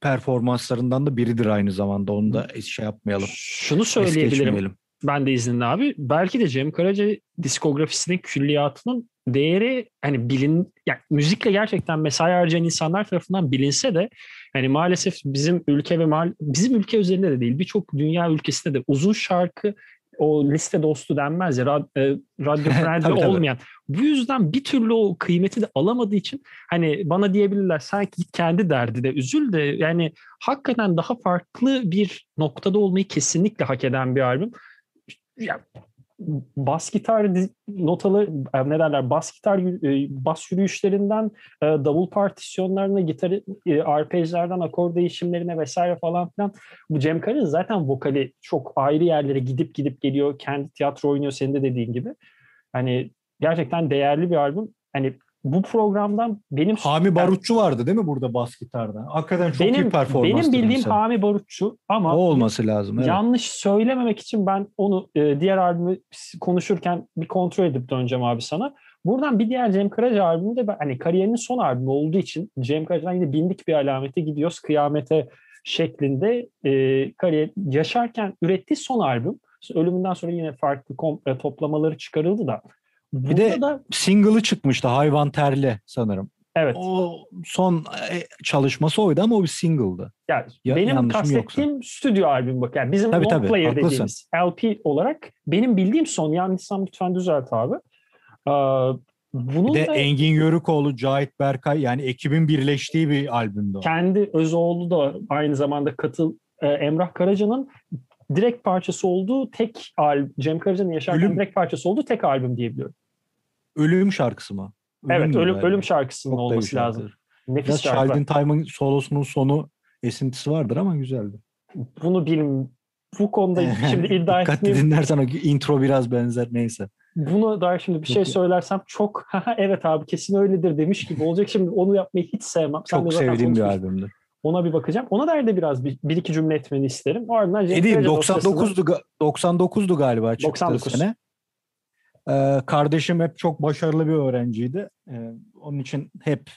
performanslarından 0.00 1.06
da 1.06 1.16
biridir 1.16 1.46
aynı 1.46 1.72
zamanda. 1.72 2.12
Onu 2.12 2.32
da 2.32 2.48
şey 2.60 2.84
yapmayalım. 2.84 3.28
Şunu 3.32 3.84
söyleyebilirim. 3.84 4.76
Ben 5.02 5.26
de 5.26 5.32
izninle 5.32 5.64
abi. 5.64 5.94
Belki 5.98 6.40
de 6.40 6.48
Cem 6.48 6.70
Karaca 6.70 7.16
diskografisinin 7.42 8.18
külliyatının 8.18 9.08
değeri 9.34 9.88
hani 10.02 10.30
bilin 10.30 10.72
yani 10.86 10.98
müzikle 11.10 11.50
gerçekten 11.50 11.98
mesai 11.98 12.32
harcayan 12.32 12.64
insanlar 12.64 13.04
tarafından 13.04 13.52
bilinse 13.52 13.94
de 13.94 14.08
hani 14.52 14.68
maalesef 14.68 15.14
bizim 15.24 15.64
ülke 15.68 15.98
ve 15.98 16.06
mal, 16.06 16.32
bizim 16.40 16.76
ülke 16.76 16.96
üzerinde 16.96 17.30
de 17.30 17.40
değil 17.40 17.58
birçok 17.58 17.94
dünya 17.94 18.30
ülkesinde 18.30 18.78
de 18.78 18.84
uzun 18.86 19.12
şarkı 19.12 19.74
o 20.18 20.50
liste 20.50 20.82
dostu 20.82 21.16
denmez 21.16 21.58
ya 21.58 21.66
rad, 21.66 21.84
e, 21.96 22.16
radyo 22.40 22.72
friendly 22.72 23.26
olmayan. 23.26 23.58
Bu 23.88 24.02
yüzden 24.02 24.52
bir 24.52 24.64
türlü 24.64 24.92
o 24.92 25.16
kıymeti 25.18 25.62
de 25.62 25.68
alamadığı 25.74 26.14
için 26.14 26.42
hani 26.70 27.02
bana 27.04 27.34
diyebilirler 27.34 27.78
sanki 27.78 28.32
kendi 28.32 28.70
derdi 28.70 29.02
de 29.02 29.08
üzül 29.08 29.52
de 29.52 29.60
yani 29.60 30.12
hakikaten 30.40 30.96
daha 30.96 31.14
farklı 31.24 31.82
bir 31.84 32.28
noktada 32.38 32.78
olmayı 32.78 33.08
kesinlikle 33.08 33.64
hak 33.64 33.84
eden 33.84 34.16
bir 34.16 34.20
albüm. 34.20 34.50
Ya, 35.38 35.60
bas 36.56 36.90
gitar 36.90 37.28
notalı 37.68 38.28
e, 38.54 38.68
ne 38.68 38.78
derler 38.78 39.10
bas 39.10 39.32
gitar 39.32 39.58
e, 39.58 40.06
bas 40.10 40.52
yürüyüşlerinden 40.52 41.30
e, 41.62 41.66
davul 41.66 42.10
partisyonlarına 42.10 43.00
gitar 43.00 43.32
arpejlerden 43.84 44.60
akor 44.60 44.94
değişimlerine 44.94 45.58
vesaire 45.58 45.96
falan 45.96 46.30
filan. 46.30 46.52
Bu 46.90 46.98
Cem 46.98 47.20
Karaca 47.20 47.46
zaten 47.46 47.88
vokali 47.88 48.32
çok 48.40 48.72
ayrı 48.76 49.04
yerlere 49.04 49.38
gidip 49.38 49.74
gidip 49.74 50.00
geliyor 50.00 50.38
kendi 50.38 50.70
tiyatro 50.70 51.08
oynuyor 51.08 51.32
senin 51.32 51.54
de 51.54 51.62
dediğin 51.62 51.92
gibi. 51.92 52.14
Hani 52.72 53.10
gerçekten 53.40 53.90
değerli 53.90 54.30
bir 54.30 54.36
albüm. 54.36 54.68
Hani 54.92 55.14
bu 55.52 55.62
programdan 55.62 56.40
benim 56.50 56.76
Hami 56.76 57.14
Barutçu 57.14 57.56
vardı 57.56 57.86
değil 57.86 57.98
mi 57.98 58.06
burada 58.06 58.34
bas 58.34 58.56
gitarda? 58.60 59.06
Hakikaten 59.08 59.50
çok 59.52 59.60
benim, 59.60 59.86
iyi 59.86 59.90
performans. 59.90 60.32
Benim 60.32 60.52
bildiğim 60.52 60.68
mesela. 60.68 60.96
Hami 60.96 61.22
Barutçu 61.22 61.78
ama 61.88 62.16
o 62.16 62.18
olması 62.18 62.66
lazım. 62.66 62.98
Evet. 62.98 63.08
Yanlış 63.08 63.42
söylememek 63.42 64.18
için 64.18 64.46
ben 64.46 64.66
onu 64.76 65.08
e, 65.14 65.40
diğer 65.40 65.58
albümü 65.58 65.98
konuşurken 66.40 67.08
bir 67.16 67.28
kontrol 67.28 67.64
edip 67.64 67.90
döneceğim 67.90 68.24
abi 68.24 68.42
sana. 68.42 68.74
Buradan 69.04 69.38
bir 69.38 69.48
diğer 69.48 69.72
Cem 69.72 69.88
Karaca 69.88 70.24
albümü 70.24 70.56
de 70.56 70.66
ben, 70.66 70.76
hani 70.78 70.98
kariyerinin 70.98 71.36
son 71.36 71.58
albümü 71.58 71.90
olduğu 71.90 72.18
için 72.18 72.50
Cem 72.60 72.84
Karaca'dan 72.84 73.12
yine 73.12 73.32
bindik 73.32 73.68
bir 73.68 73.74
alamete 73.74 74.20
gidiyoruz. 74.20 74.60
Kıyamete 74.60 75.28
şeklinde 75.64 76.48
e, 76.64 77.12
kariyer 77.12 77.50
yaşarken 77.56 78.34
ürettiği 78.42 78.76
son 78.76 79.00
albüm. 79.00 79.40
Ölümünden 79.74 80.12
sonra 80.12 80.32
yine 80.32 80.52
farklı 80.52 80.94
kom- 80.94 81.38
toplamaları 81.38 81.96
çıkarıldı 81.96 82.46
da 82.46 82.62
bir 83.12 83.36
de 83.36 83.60
da... 83.60 83.80
single'ı 83.90 84.42
çıkmıştı 84.42 84.88
Hayvan 84.88 85.30
Terli 85.30 85.80
sanırım. 85.86 86.30
Evet. 86.56 86.76
O 86.78 87.18
son 87.44 87.76
e, 88.12 88.16
çalışması 88.44 89.02
oydu 89.02 89.20
ama 89.22 89.36
o 89.36 89.42
bir 89.42 89.48
single'dı. 89.48 90.12
Yani 90.28 90.44
ya, 90.64 90.76
benim 90.76 91.08
kastettiğim 91.08 91.70
yoksa. 91.70 91.88
stüdyo 91.88 92.28
albüm 92.28 92.60
bak. 92.60 92.76
Yani 92.76 92.92
bizim 92.92 93.10
tabii, 93.10 93.24
long 93.24 93.32
tabii, 93.32 93.48
player 93.48 93.66
haklısın. 93.66 93.88
dediğimiz 93.88 94.28
LP 94.36 94.80
olarak 94.84 95.32
benim 95.46 95.76
bildiğim 95.76 96.06
son 96.06 96.32
yanlışsam 96.32 96.86
lütfen 96.86 97.14
düzelt 97.14 97.52
abi. 97.52 97.74
Ee, 98.48 98.52
bunun 99.32 99.74
bir 99.74 99.80
de 99.80 99.86
da, 99.86 99.94
Engin 99.94 100.34
Yörükoğlu, 100.34 100.96
Cahit 100.96 101.40
Berkay 101.40 101.80
yani 101.80 102.02
ekibin 102.02 102.48
birleştiği 102.48 103.08
bir 103.08 103.36
albümdü 103.36 103.78
o. 103.78 103.80
Kendi 103.80 104.30
Özoğlu 104.32 104.90
da 104.90 105.14
aynı 105.28 105.56
zamanda 105.56 105.96
katıl 105.96 106.34
e, 106.62 106.66
Emrah 106.66 107.14
Karaca'nın 107.14 107.68
direkt 108.34 108.64
parçası 108.64 109.08
olduğu 109.08 109.50
tek 109.50 109.92
albüm, 109.96 110.34
Cem 110.40 110.58
Karaca'nın 110.58 110.92
yaşarken 110.92 111.26
Ölüm. 111.26 111.36
direkt 111.36 111.54
parçası 111.54 111.88
olduğu 111.88 112.04
tek 112.04 112.24
albüm 112.24 112.56
diyebiliyorum. 112.56 112.94
Ölüm 113.76 114.12
şarkısı 114.12 114.54
mı? 114.54 114.72
Ölüm 115.04 115.22
evet, 115.22 115.36
Ölüm, 115.36 115.54
yani. 115.54 115.66
Ölüm 115.66 115.82
şarkısının 115.82 116.32
Çok 116.32 116.40
olması 116.40 116.76
lazım. 116.76 117.10
Nefis 117.48 117.68
Biraz 117.68 117.82
şarkı. 117.82 118.08
Sheldon 118.08 118.24
Time'ın 118.24 118.64
solosunun 118.64 119.22
sonu 119.22 119.70
esintisi 120.02 120.50
vardır 120.50 120.76
ama 120.76 120.96
güzeldi. 120.96 121.36
Bunu 122.02 122.26
bilmiyorum. 122.26 122.70
Bu 123.18 123.30
konuda 123.30 123.74
şimdi 123.90 124.14
iddia 124.14 124.40
Dikkatli 124.40 124.74
dinlersen 124.74 125.18
o 125.18 125.22
intro 125.22 125.82
biraz 125.82 126.10
benzer 126.10 126.48
neyse. 126.50 126.88
Bunu 127.16 127.60
daha 127.60 127.78
şimdi 127.78 128.02
bir 128.02 128.06
şey 128.06 128.24
söylersem 128.24 128.80
çok 128.86 129.28
evet 129.56 129.86
abi 129.86 130.06
kesin 130.06 130.36
öyledir 130.36 130.78
demiş 130.78 131.04
gibi 131.04 131.22
olacak. 131.22 131.48
Şimdi 131.48 131.70
onu 131.70 131.96
yapmayı 131.96 132.26
hiç 132.26 132.42
sevmem. 132.42 132.82
Sen 132.86 132.98
çok 132.98 133.14
sevdiğim 133.14 133.56
bir 133.56 133.60
albümdü. 133.60 134.10
Ona 134.42 134.64
bir 134.64 134.72
bakacağım. 134.72 135.06
Ona 135.10 135.26
dair 135.26 135.46
de 135.46 135.56
biraz 135.56 135.84
bir, 135.84 135.98
bir 136.04 136.16
iki 136.16 136.32
cümle 136.32 136.54
etmeni 136.54 136.86
isterim. 136.86 137.24
O 137.28 137.34
ardından 137.34 137.64
Edeyim 137.64 138.00
99'du 138.00 139.00
99'du 139.20 139.96
galiba 139.96 140.34
çıktı 140.34 140.60
99. 140.60 140.92
sene. 140.92 141.14
Ee, 142.30 142.60
kardeşim 142.66 143.20
hep 143.20 143.38
çok 143.38 143.62
başarılı 143.62 144.06
bir 144.06 144.12
öğrenciydi. 144.12 144.88
Ee, 145.10 145.32
onun 145.60 145.78
için 145.78 146.10
hep 146.20 146.50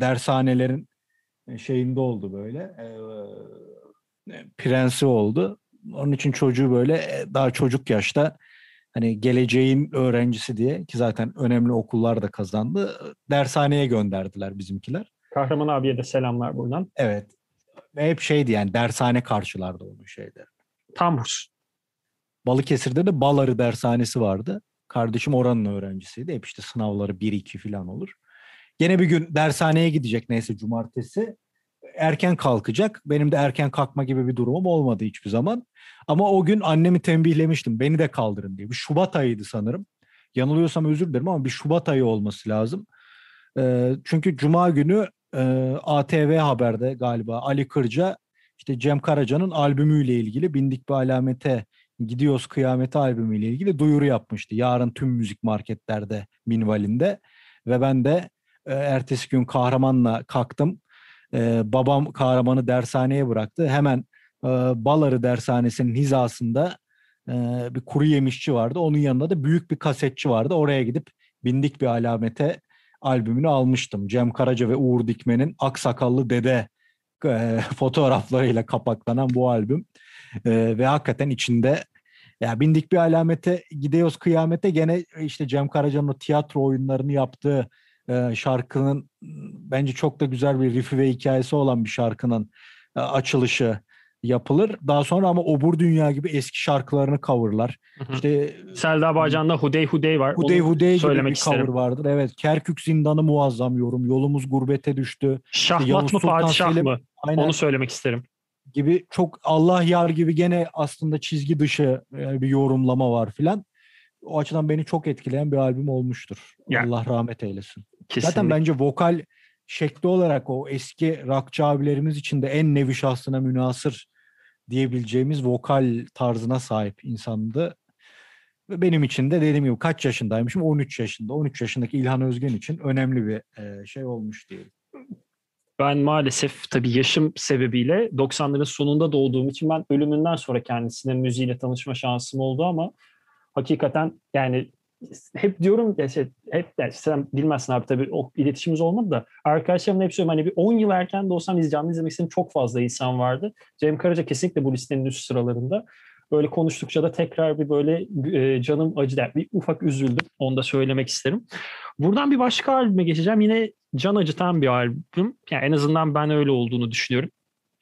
dershanelerin 0.00 0.88
e, 1.48 1.58
şeyinde 1.58 2.00
oldu 2.00 2.32
böyle. 2.32 2.58
Ee, 2.58 4.44
prensi 4.58 5.06
oldu. 5.06 5.58
Onun 5.94 6.12
için 6.12 6.32
çocuğu 6.32 6.70
böyle 6.70 6.94
e, 6.94 7.34
daha 7.34 7.50
çocuk 7.50 7.90
yaşta 7.90 8.36
hani 8.94 9.20
geleceğin 9.20 9.90
öğrencisi 9.94 10.56
diye 10.56 10.84
ki 10.84 10.98
zaten 10.98 11.38
önemli 11.38 11.72
okullar 11.72 12.22
da 12.22 12.30
kazandı. 12.30 13.14
Dershaneye 13.30 13.86
gönderdiler 13.86 14.58
bizimkiler. 14.58 15.13
Kahraman 15.34 15.68
abiye 15.68 15.96
de 15.96 16.02
selamlar 16.02 16.56
buradan. 16.56 16.92
Evet. 16.96 17.30
Ve 17.96 18.10
hep 18.10 18.20
şeydi 18.20 18.52
yani 18.52 18.74
dershane 18.74 19.22
karşılardı 19.22 19.84
onu 19.84 20.06
şeyde. 20.06 20.44
Tam 20.94 21.22
Balıkesir'de 22.46 23.06
de 23.06 23.20
Baları 23.20 23.58
dershanesi 23.58 24.20
vardı. 24.20 24.62
Kardeşim 24.88 25.34
oranın 25.34 25.64
öğrencisiydi. 25.64 26.34
Hep 26.34 26.46
işte 26.46 26.62
sınavları 26.62 27.12
1-2 27.12 27.58
falan 27.58 27.88
olur. 27.88 28.12
Gene 28.78 28.98
bir 28.98 29.04
gün 29.04 29.28
dershaneye 29.30 29.90
gidecek 29.90 30.28
neyse 30.28 30.56
cumartesi. 30.56 31.36
Erken 31.96 32.36
kalkacak. 32.36 33.02
Benim 33.06 33.32
de 33.32 33.36
erken 33.36 33.70
kalkma 33.70 34.04
gibi 34.04 34.28
bir 34.28 34.36
durumum 34.36 34.66
olmadı 34.66 35.04
hiçbir 35.04 35.30
zaman. 35.30 35.66
Ama 36.06 36.30
o 36.30 36.44
gün 36.44 36.60
annemi 36.60 37.00
tembihlemiştim. 37.00 37.80
Beni 37.80 37.98
de 37.98 38.08
kaldırın 38.10 38.58
diye. 38.58 38.70
Bir 38.70 38.74
Şubat 38.74 39.16
ayıydı 39.16 39.44
sanırım. 39.44 39.86
Yanılıyorsam 40.34 40.84
özür 40.84 41.08
dilerim 41.08 41.28
ama 41.28 41.44
bir 41.44 41.50
Şubat 41.50 41.88
ayı 41.88 42.06
olması 42.06 42.48
lazım. 42.48 42.86
çünkü 44.04 44.36
Cuma 44.36 44.70
günü 44.70 45.08
ATV 45.82 46.36
Haber'de 46.36 46.94
galiba 46.94 47.38
Ali 47.38 47.68
Kırca 47.68 48.16
işte 48.58 48.78
Cem 48.78 48.98
Karaca'nın 49.00 49.50
albümüyle 49.50 50.14
ilgili 50.14 50.54
Bindik 50.54 50.88
Bir 50.88 50.94
Alamete 50.94 51.64
Gidiyoruz 51.98 52.46
Kıyamete 52.46 52.98
albümüyle 52.98 53.46
ilgili 53.46 53.78
duyuru 53.78 54.04
yapmıştı. 54.04 54.54
Yarın 54.54 54.90
tüm 54.90 55.08
müzik 55.08 55.42
marketlerde 55.42 56.26
minvalinde 56.46 57.20
ve 57.66 57.80
ben 57.80 58.04
de 58.04 58.30
e, 58.66 58.74
ertesi 58.74 59.28
gün 59.28 59.44
kahramanla 59.44 60.24
kalktım. 60.24 60.80
E, 61.34 61.62
babam 61.64 62.12
kahramanı 62.12 62.66
dershaneye 62.66 63.28
bıraktı. 63.28 63.68
Hemen 63.68 64.04
e, 64.44 64.48
Baları 64.74 65.22
dershanesinin 65.22 65.94
hizasında 65.94 66.78
bir 67.70 67.80
kuru 67.80 68.04
yemişçi 68.04 68.54
vardı. 68.54 68.78
Onun 68.78 68.98
yanında 68.98 69.30
da 69.30 69.44
büyük 69.44 69.70
bir 69.70 69.76
kasetçi 69.76 70.30
vardı. 70.30 70.54
Oraya 70.54 70.82
gidip 70.82 71.10
bindik 71.44 71.80
bir 71.80 71.86
alamete 71.86 72.60
albümünü 73.04 73.48
almıştım. 73.48 74.08
Cem 74.08 74.32
Karaca 74.32 74.68
ve 74.68 74.76
Uğur 74.76 75.06
Dikmen'in 75.06 75.56
Aksakallı 75.58 76.30
Dede 76.30 76.68
e, 77.24 77.60
fotoğraflarıyla 77.76 78.66
kapaklanan 78.66 79.28
bu 79.34 79.50
albüm. 79.50 79.86
E, 80.44 80.78
ve 80.78 80.86
hakikaten 80.86 81.30
içinde 81.30 81.84
Ya 82.40 82.60
bindik 82.60 82.92
bir 82.92 82.96
alamete 82.96 83.64
gidiyoruz 83.70 84.16
kıyamete 84.16 84.70
gene 84.70 85.04
işte 85.20 85.48
Cem 85.48 85.68
Karaca'nın 85.68 86.08
o 86.08 86.18
tiyatro 86.18 86.64
oyunlarını 86.64 87.12
yaptığı 87.12 87.68
e, 88.08 88.34
şarkının 88.34 89.10
bence 89.52 89.92
çok 89.92 90.20
da 90.20 90.24
güzel 90.24 90.60
bir 90.60 90.74
riffi 90.74 90.98
ve 90.98 91.08
hikayesi 91.08 91.56
olan 91.56 91.84
bir 91.84 91.90
şarkının 91.90 92.50
e, 92.96 93.00
açılışı 93.00 93.78
yapılır. 94.24 94.76
Daha 94.86 95.04
sonra 95.04 95.28
ama 95.28 95.42
Obur 95.42 95.78
Dünya 95.78 96.12
gibi 96.12 96.28
eski 96.28 96.60
şarkılarını 96.62 97.18
coverlar. 97.26 97.78
Hı 97.98 98.04
hı. 98.04 98.12
İşte 98.12 98.56
Selda 98.74 99.14
Bağcan'da 99.14 99.56
Hudey 99.56 99.86
Hudey 99.86 100.20
var. 100.20 100.36
Hudey 100.36 100.62
Onu 100.62 100.68
Hudey 100.68 100.98
gibi 100.98 101.24
bir 101.24 101.30
isterim. 101.30 101.66
cover 101.66 101.74
vardır. 101.74 102.04
Evet. 102.04 102.36
Kerkük 102.36 102.80
Zindanı 102.80 103.22
muazzam 103.22 103.78
yorum. 103.78 104.06
Yolumuz 104.06 104.50
gurbete 104.50 104.96
düştü. 104.96 105.40
Şahmat 105.52 106.04
işte 106.04 106.16
mı 106.16 106.20
Padişah 106.20 106.72
Selim, 106.72 106.84
mı? 106.84 107.00
Aynen. 107.22 107.42
Onu 107.42 107.52
söylemek 107.52 107.90
isterim. 107.90 108.22
Gibi 108.74 109.06
çok 109.10 109.40
Allah 109.44 109.82
yar 109.82 110.08
gibi 110.08 110.34
gene 110.34 110.66
aslında 110.74 111.20
çizgi 111.20 111.58
dışı 111.58 112.02
e, 112.18 112.40
bir 112.40 112.48
yorumlama 112.48 113.12
var 113.12 113.30
filan. 113.30 113.64
O 114.22 114.38
açıdan 114.38 114.68
beni 114.68 114.84
çok 114.84 115.06
etkileyen 115.06 115.52
bir 115.52 115.56
albüm 115.56 115.88
olmuştur. 115.88 116.54
Yani, 116.68 116.94
Allah 116.94 117.04
rahmet 117.04 117.42
eylesin. 117.42 117.84
Kesinlikle. 118.08 118.30
Zaten 118.30 118.50
bence 118.50 118.72
vokal 118.78 119.20
şekli 119.66 120.08
olarak 120.08 120.50
o 120.50 120.68
eski 120.68 121.26
rockçı 121.26 121.64
abilerimiz 121.64 122.16
için 122.16 122.42
de 122.42 122.48
en 122.48 122.74
nevi 122.74 122.94
şahsına 122.94 123.40
münasır 123.40 124.06
diyebileceğimiz 124.70 125.46
vokal 125.46 126.06
tarzına 126.14 126.60
sahip 126.60 127.04
insandı. 127.04 127.76
Ve 128.70 128.80
benim 128.82 129.04
için 129.04 129.30
de 129.30 129.40
dediğim 129.40 129.64
gibi 129.64 129.78
kaç 129.78 130.04
yaşındaymışım? 130.04 130.62
13 130.62 131.00
yaşında. 131.00 131.32
13 131.32 131.60
yaşındaki 131.60 131.98
İlhan 131.98 132.20
Özgen 132.20 132.48
için 132.48 132.78
önemli 132.78 133.26
bir 133.26 133.42
şey 133.86 134.04
olmuş 134.04 134.50
diyelim. 134.50 134.70
Ben 135.78 135.98
maalesef 135.98 136.70
tabii 136.70 136.90
yaşım 136.90 137.32
sebebiyle 137.36 138.08
90'ların 138.08 138.64
sonunda 138.64 139.12
doğduğum 139.12 139.48
için 139.48 139.68
ben 139.68 139.84
ölümünden 139.90 140.36
sonra 140.36 140.62
kendisine 140.62 141.14
müziğiyle 141.14 141.58
tanışma 141.58 141.94
şansım 141.94 142.40
oldu 142.40 142.64
ama 142.64 142.92
hakikaten 143.54 144.20
yani 144.34 144.70
hep 145.36 145.60
diyorum 145.60 145.94
ya 145.98 146.08
şey, 146.08 146.26
hep 146.50 146.66
yani 146.78 146.92
sen 146.92 147.28
bilmezsin 147.32 147.72
abi 147.72 147.86
tabii 147.86 148.08
o 148.12 148.30
iletişimimiz 148.36 148.80
olmadı 148.80 149.10
da 149.10 149.24
arkadaşlarımla 149.44 150.04
hep 150.04 150.14
söylüyorum 150.14 150.38
hani 150.38 150.46
bir 150.46 150.52
10 150.56 150.72
yıl 150.72 150.90
erken 150.90 151.28
de 151.28 151.32
olsam 151.32 151.60
canlı 151.60 151.90
izlemek 151.90 152.10
istedim 152.10 152.28
çok 152.28 152.52
fazla 152.52 152.80
insan 152.80 153.18
vardı. 153.18 153.52
Cem 153.78 153.98
Karaca 153.98 154.24
kesinlikle 154.24 154.64
bu 154.64 154.72
listenin 154.72 155.04
üst 155.04 155.26
sıralarında. 155.26 155.84
Böyle 156.32 156.50
konuştukça 156.50 157.02
da 157.02 157.12
tekrar 157.12 157.58
bir 157.58 157.68
böyle 157.68 158.06
e, 158.38 158.62
canım 158.62 158.98
acıdı. 158.98 159.32
bir 159.34 159.48
ufak 159.52 159.82
üzüldüm. 159.82 160.26
Onu 160.38 160.56
da 160.56 160.62
söylemek 160.62 161.08
isterim. 161.08 161.46
Buradan 161.98 162.30
bir 162.30 162.38
başka 162.38 162.74
albüme 162.74 163.04
geçeceğim. 163.04 163.40
Yine 163.40 163.72
can 163.96 164.14
acıtan 164.14 164.62
bir 164.62 164.66
albüm. 164.66 165.36
Yani 165.50 165.64
en 165.64 165.72
azından 165.72 166.14
ben 166.14 166.30
öyle 166.30 166.50
olduğunu 166.50 166.90
düşünüyorum. 166.90 167.30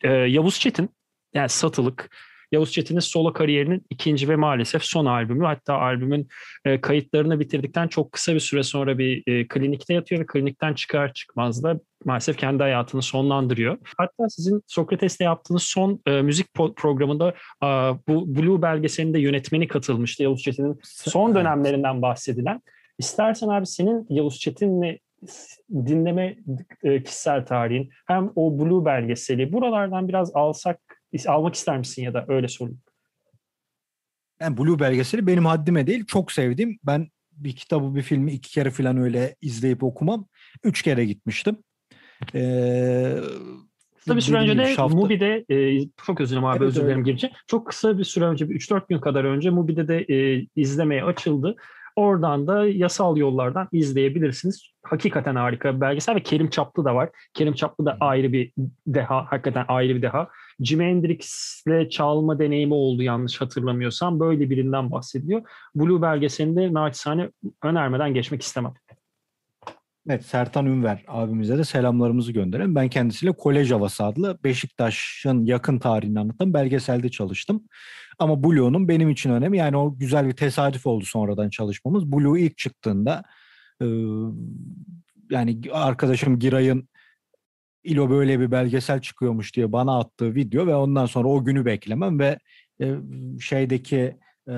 E, 0.04 0.12
Yavuz 0.12 0.60
Çetin 0.60 0.90
yani 1.34 1.48
Satılık 1.48 2.10
Yavuz 2.52 2.72
Çetin'in 2.72 3.00
solo 3.00 3.32
kariyerinin 3.32 3.86
ikinci 3.90 4.28
ve 4.28 4.36
maalesef 4.36 4.84
son 4.84 5.06
albümü. 5.06 5.44
Hatta 5.44 5.74
albümün 5.74 6.28
e, 6.64 6.80
kayıtlarını 6.80 7.40
bitirdikten 7.40 7.88
çok 7.88 8.12
kısa 8.12 8.34
bir 8.34 8.40
süre 8.40 8.62
sonra 8.62 8.98
bir 8.98 9.22
e, 9.26 9.48
klinikte 9.48 9.94
yatıyor 9.94 10.20
ve 10.20 10.26
klinikten 10.26 10.74
çıkar 10.74 11.12
çıkmaz 11.12 11.62
da 11.62 11.80
maalesef 12.04 12.36
kendi 12.36 12.62
hayatını 12.62 13.02
sonlandırıyor. 13.02 13.78
Hatta 13.98 14.28
sizin 14.28 14.62
Sokrates'te 14.66 15.24
yaptığınız 15.24 15.62
son 15.62 16.00
e, 16.06 16.22
müzik 16.22 16.46
po- 16.46 16.74
programında 16.74 17.28
e, 17.62 17.66
bu 18.08 18.36
Blue 18.36 18.62
belgeselinde 18.62 19.20
yönetmeni 19.20 19.68
katılmıştı. 19.68 20.22
Yavuz 20.22 20.42
Çetin'in 20.42 20.80
son 20.82 21.34
dönemlerinden 21.34 22.02
bahsedilen. 22.02 22.62
İstersen 22.98 23.48
abi 23.48 23.66
senin 23.66 24.06
Yavuz 24.10 24.40
Çetin'le 24.40 24.98
dinleme 25.72 26.36
e, 26.82 27.02
kişisel 27.02 27.46
tarihin 27.46 27.90
hem 28.06 28.30
o 28.36 28.58
Blue 28.58 28.84
belgeseli 28.84 29.52
buralardan 29.52 30.08
biraz 30.08 30.36
alsak 30.36 30.80
almak 31.26 31.54
ister 31.54 31.78
misin 31.78 32.02
ya 32.02 32.14
da 32.14 32.24
öyle 32.28 32.48
sorayım. 32.48 32.80
Yani 34.40 34.58
Blue 34.58 34.78
belgeseli 34.78 35.26
benim 35.26 35.46
haddime 35.46 35.86
değil. 35.86 36.04
Çok 36.06 36.32
sevdim. 36.32 36.78
Ben 36.84 37.08
bir 37.32 37.56
kitabı, 37.56 37.94
bir 37.94 38.02
filmi 38.02 38.32
iki 38.32 38.50
kere 38.50 38.70
falan 38.70 38.96
öyle 38.96 39.36
izleyip 39.40 39.82
okumam. 39.82 40.26
Üç 40.64 40.82
kere 40.82 41.04
gitmiştim. 41.04 41.56
Ee, 42.34 43.16
kısa 43.98 44.16
bir 44.16 44.20
süre 44.20 44.36
önce 44.36 44.58
de 44.58 44.66
şafta... 44.66 44.96
Mubi'de 44.96 45.44
e, 45.48 45.88
çok 46.06 46.20
özür 46.20 46.30
dilerim 46.30 46.44
abi 46.44 46.56
evet, 46.56 46.68
özür 46.68 46.82
dilerim 46.82 47.04
girince. 47.04 47.30
Çok 47.46 47.66
kısa 47.66 47.98
bir 47.98 48.04
süre 48.04 48.24
önce, 48.24 48.50
bir 48.50 48.54
3-4 48.54 48.82
gün 48.88 48.98
kadar 48.98 49.24
önce 49.24 49.50
Mubi'de 49.50 49.88
de 49.88 50.04
e, 50.08 50.46
izlemeye 50.56 51.04
açıldı. 51.04 51.56
Oradan 51.96 52.46
da 52.46 52.66
yasal 52.66 53.16
yollardan 53.16 53.68
izleyebilirsiniz. 53.72 54.72
Hakikaten 54.82 55.34
harika 55.34 55.76
bir 55.76 55.80
belgesel 55.80 56.14
ve 56.14 56.22
Kerim 56.22 56.50
Çaplı 56.50 56.84
da 56.84 56.94
var. 56.94 57.10
Kerim 57.34 57.54
Çaplı 57.54 57.86
da 57.86 57.96
ayrı 58.00 58.32
bir 58.32 58.52
deha, 58.86 59.26
hakikaten 59.30 59.64
ayrı 59.68 59.94
bir 59.94 60.02
deha. 60.02 60.28
Jimi 60.62 60.84
Hendrix'le 60.84 61.90
çalma 61.90 62.38
deneyimi 62.38 62.74
oldu 62.74 63.02
yanlış 63.02 63.40
hatırlamıyorsam. 63.40 64.20
Böyle 64.20 64.50
birinden 64.50 64.90
bahsediyor. 64.90 65.42
Blue 65.74 66.02
belgeselinde 66.02 66.72
naçizane 66.72 67.30
önermeden 67.62 68.14
geçmek 68.14 68.42
istemem. 68.42 68.74
Evet 70.08 70.24
Sertan 70.24 70.66
Ünver 70.66 71.04
abimize 71.08 71.58
de 71.58 71.64
selamlarımızı 71.64 72.32
gönderelim. 72.32 72.74
Ben 72.74 72.88
kendisiyle 72.88 73.32
Kolej 73.32 73.70
Havası 73.70 74.04
adlı 74.04 74.38
Beşiktaş'ın 74.44 75.44
yakın 75.44 75.78
tarihini 75.78 76.20
anlatan 76.20 76.54
belgeselde 76.54 77.08
çalıştım. 77.08 77.64
Ama 78.18 78.42
Blue'nun 78.42 78.88
benim 78.88 79.10
için 79.10 79.30
önemi 79.30 79.58
yani 79.58 79.76
o 79.76 79.98
güzel 79.98 80.26
bir 80.26 80.32
tesadüf 80.32 80.86
oldu 80.86 81.04
sonradan 81.04 81.50
çalışmamız. 81.50 82.12
Blue 82.12 82.40
ilk 82.40 82.58
çıktığında 82.58 83.22
yani 85.30 85.60
arkadaşım 85.72 86.38
Giray'ın 86.38 86.88
İlo 87.84 88.10
böyle 88.10 88.40
bir 88.40 88.50
belgesel 88.50 89.00
çıkıyormuş 89.00 89.56
diye 89.56 89.72
bana 89.72 89.98
attığı 89.98 90.34
video 90.34 90.66
ve 90.66 90.74
ondan 90.74 91.06
sonra 91.06 91.28
o 91.28 91.44
günü 91.44 91.64
beklemem 91.64 92.18
ve 92.18 92.38
şeydeki 93.40 94.16
e, 94.48 94.54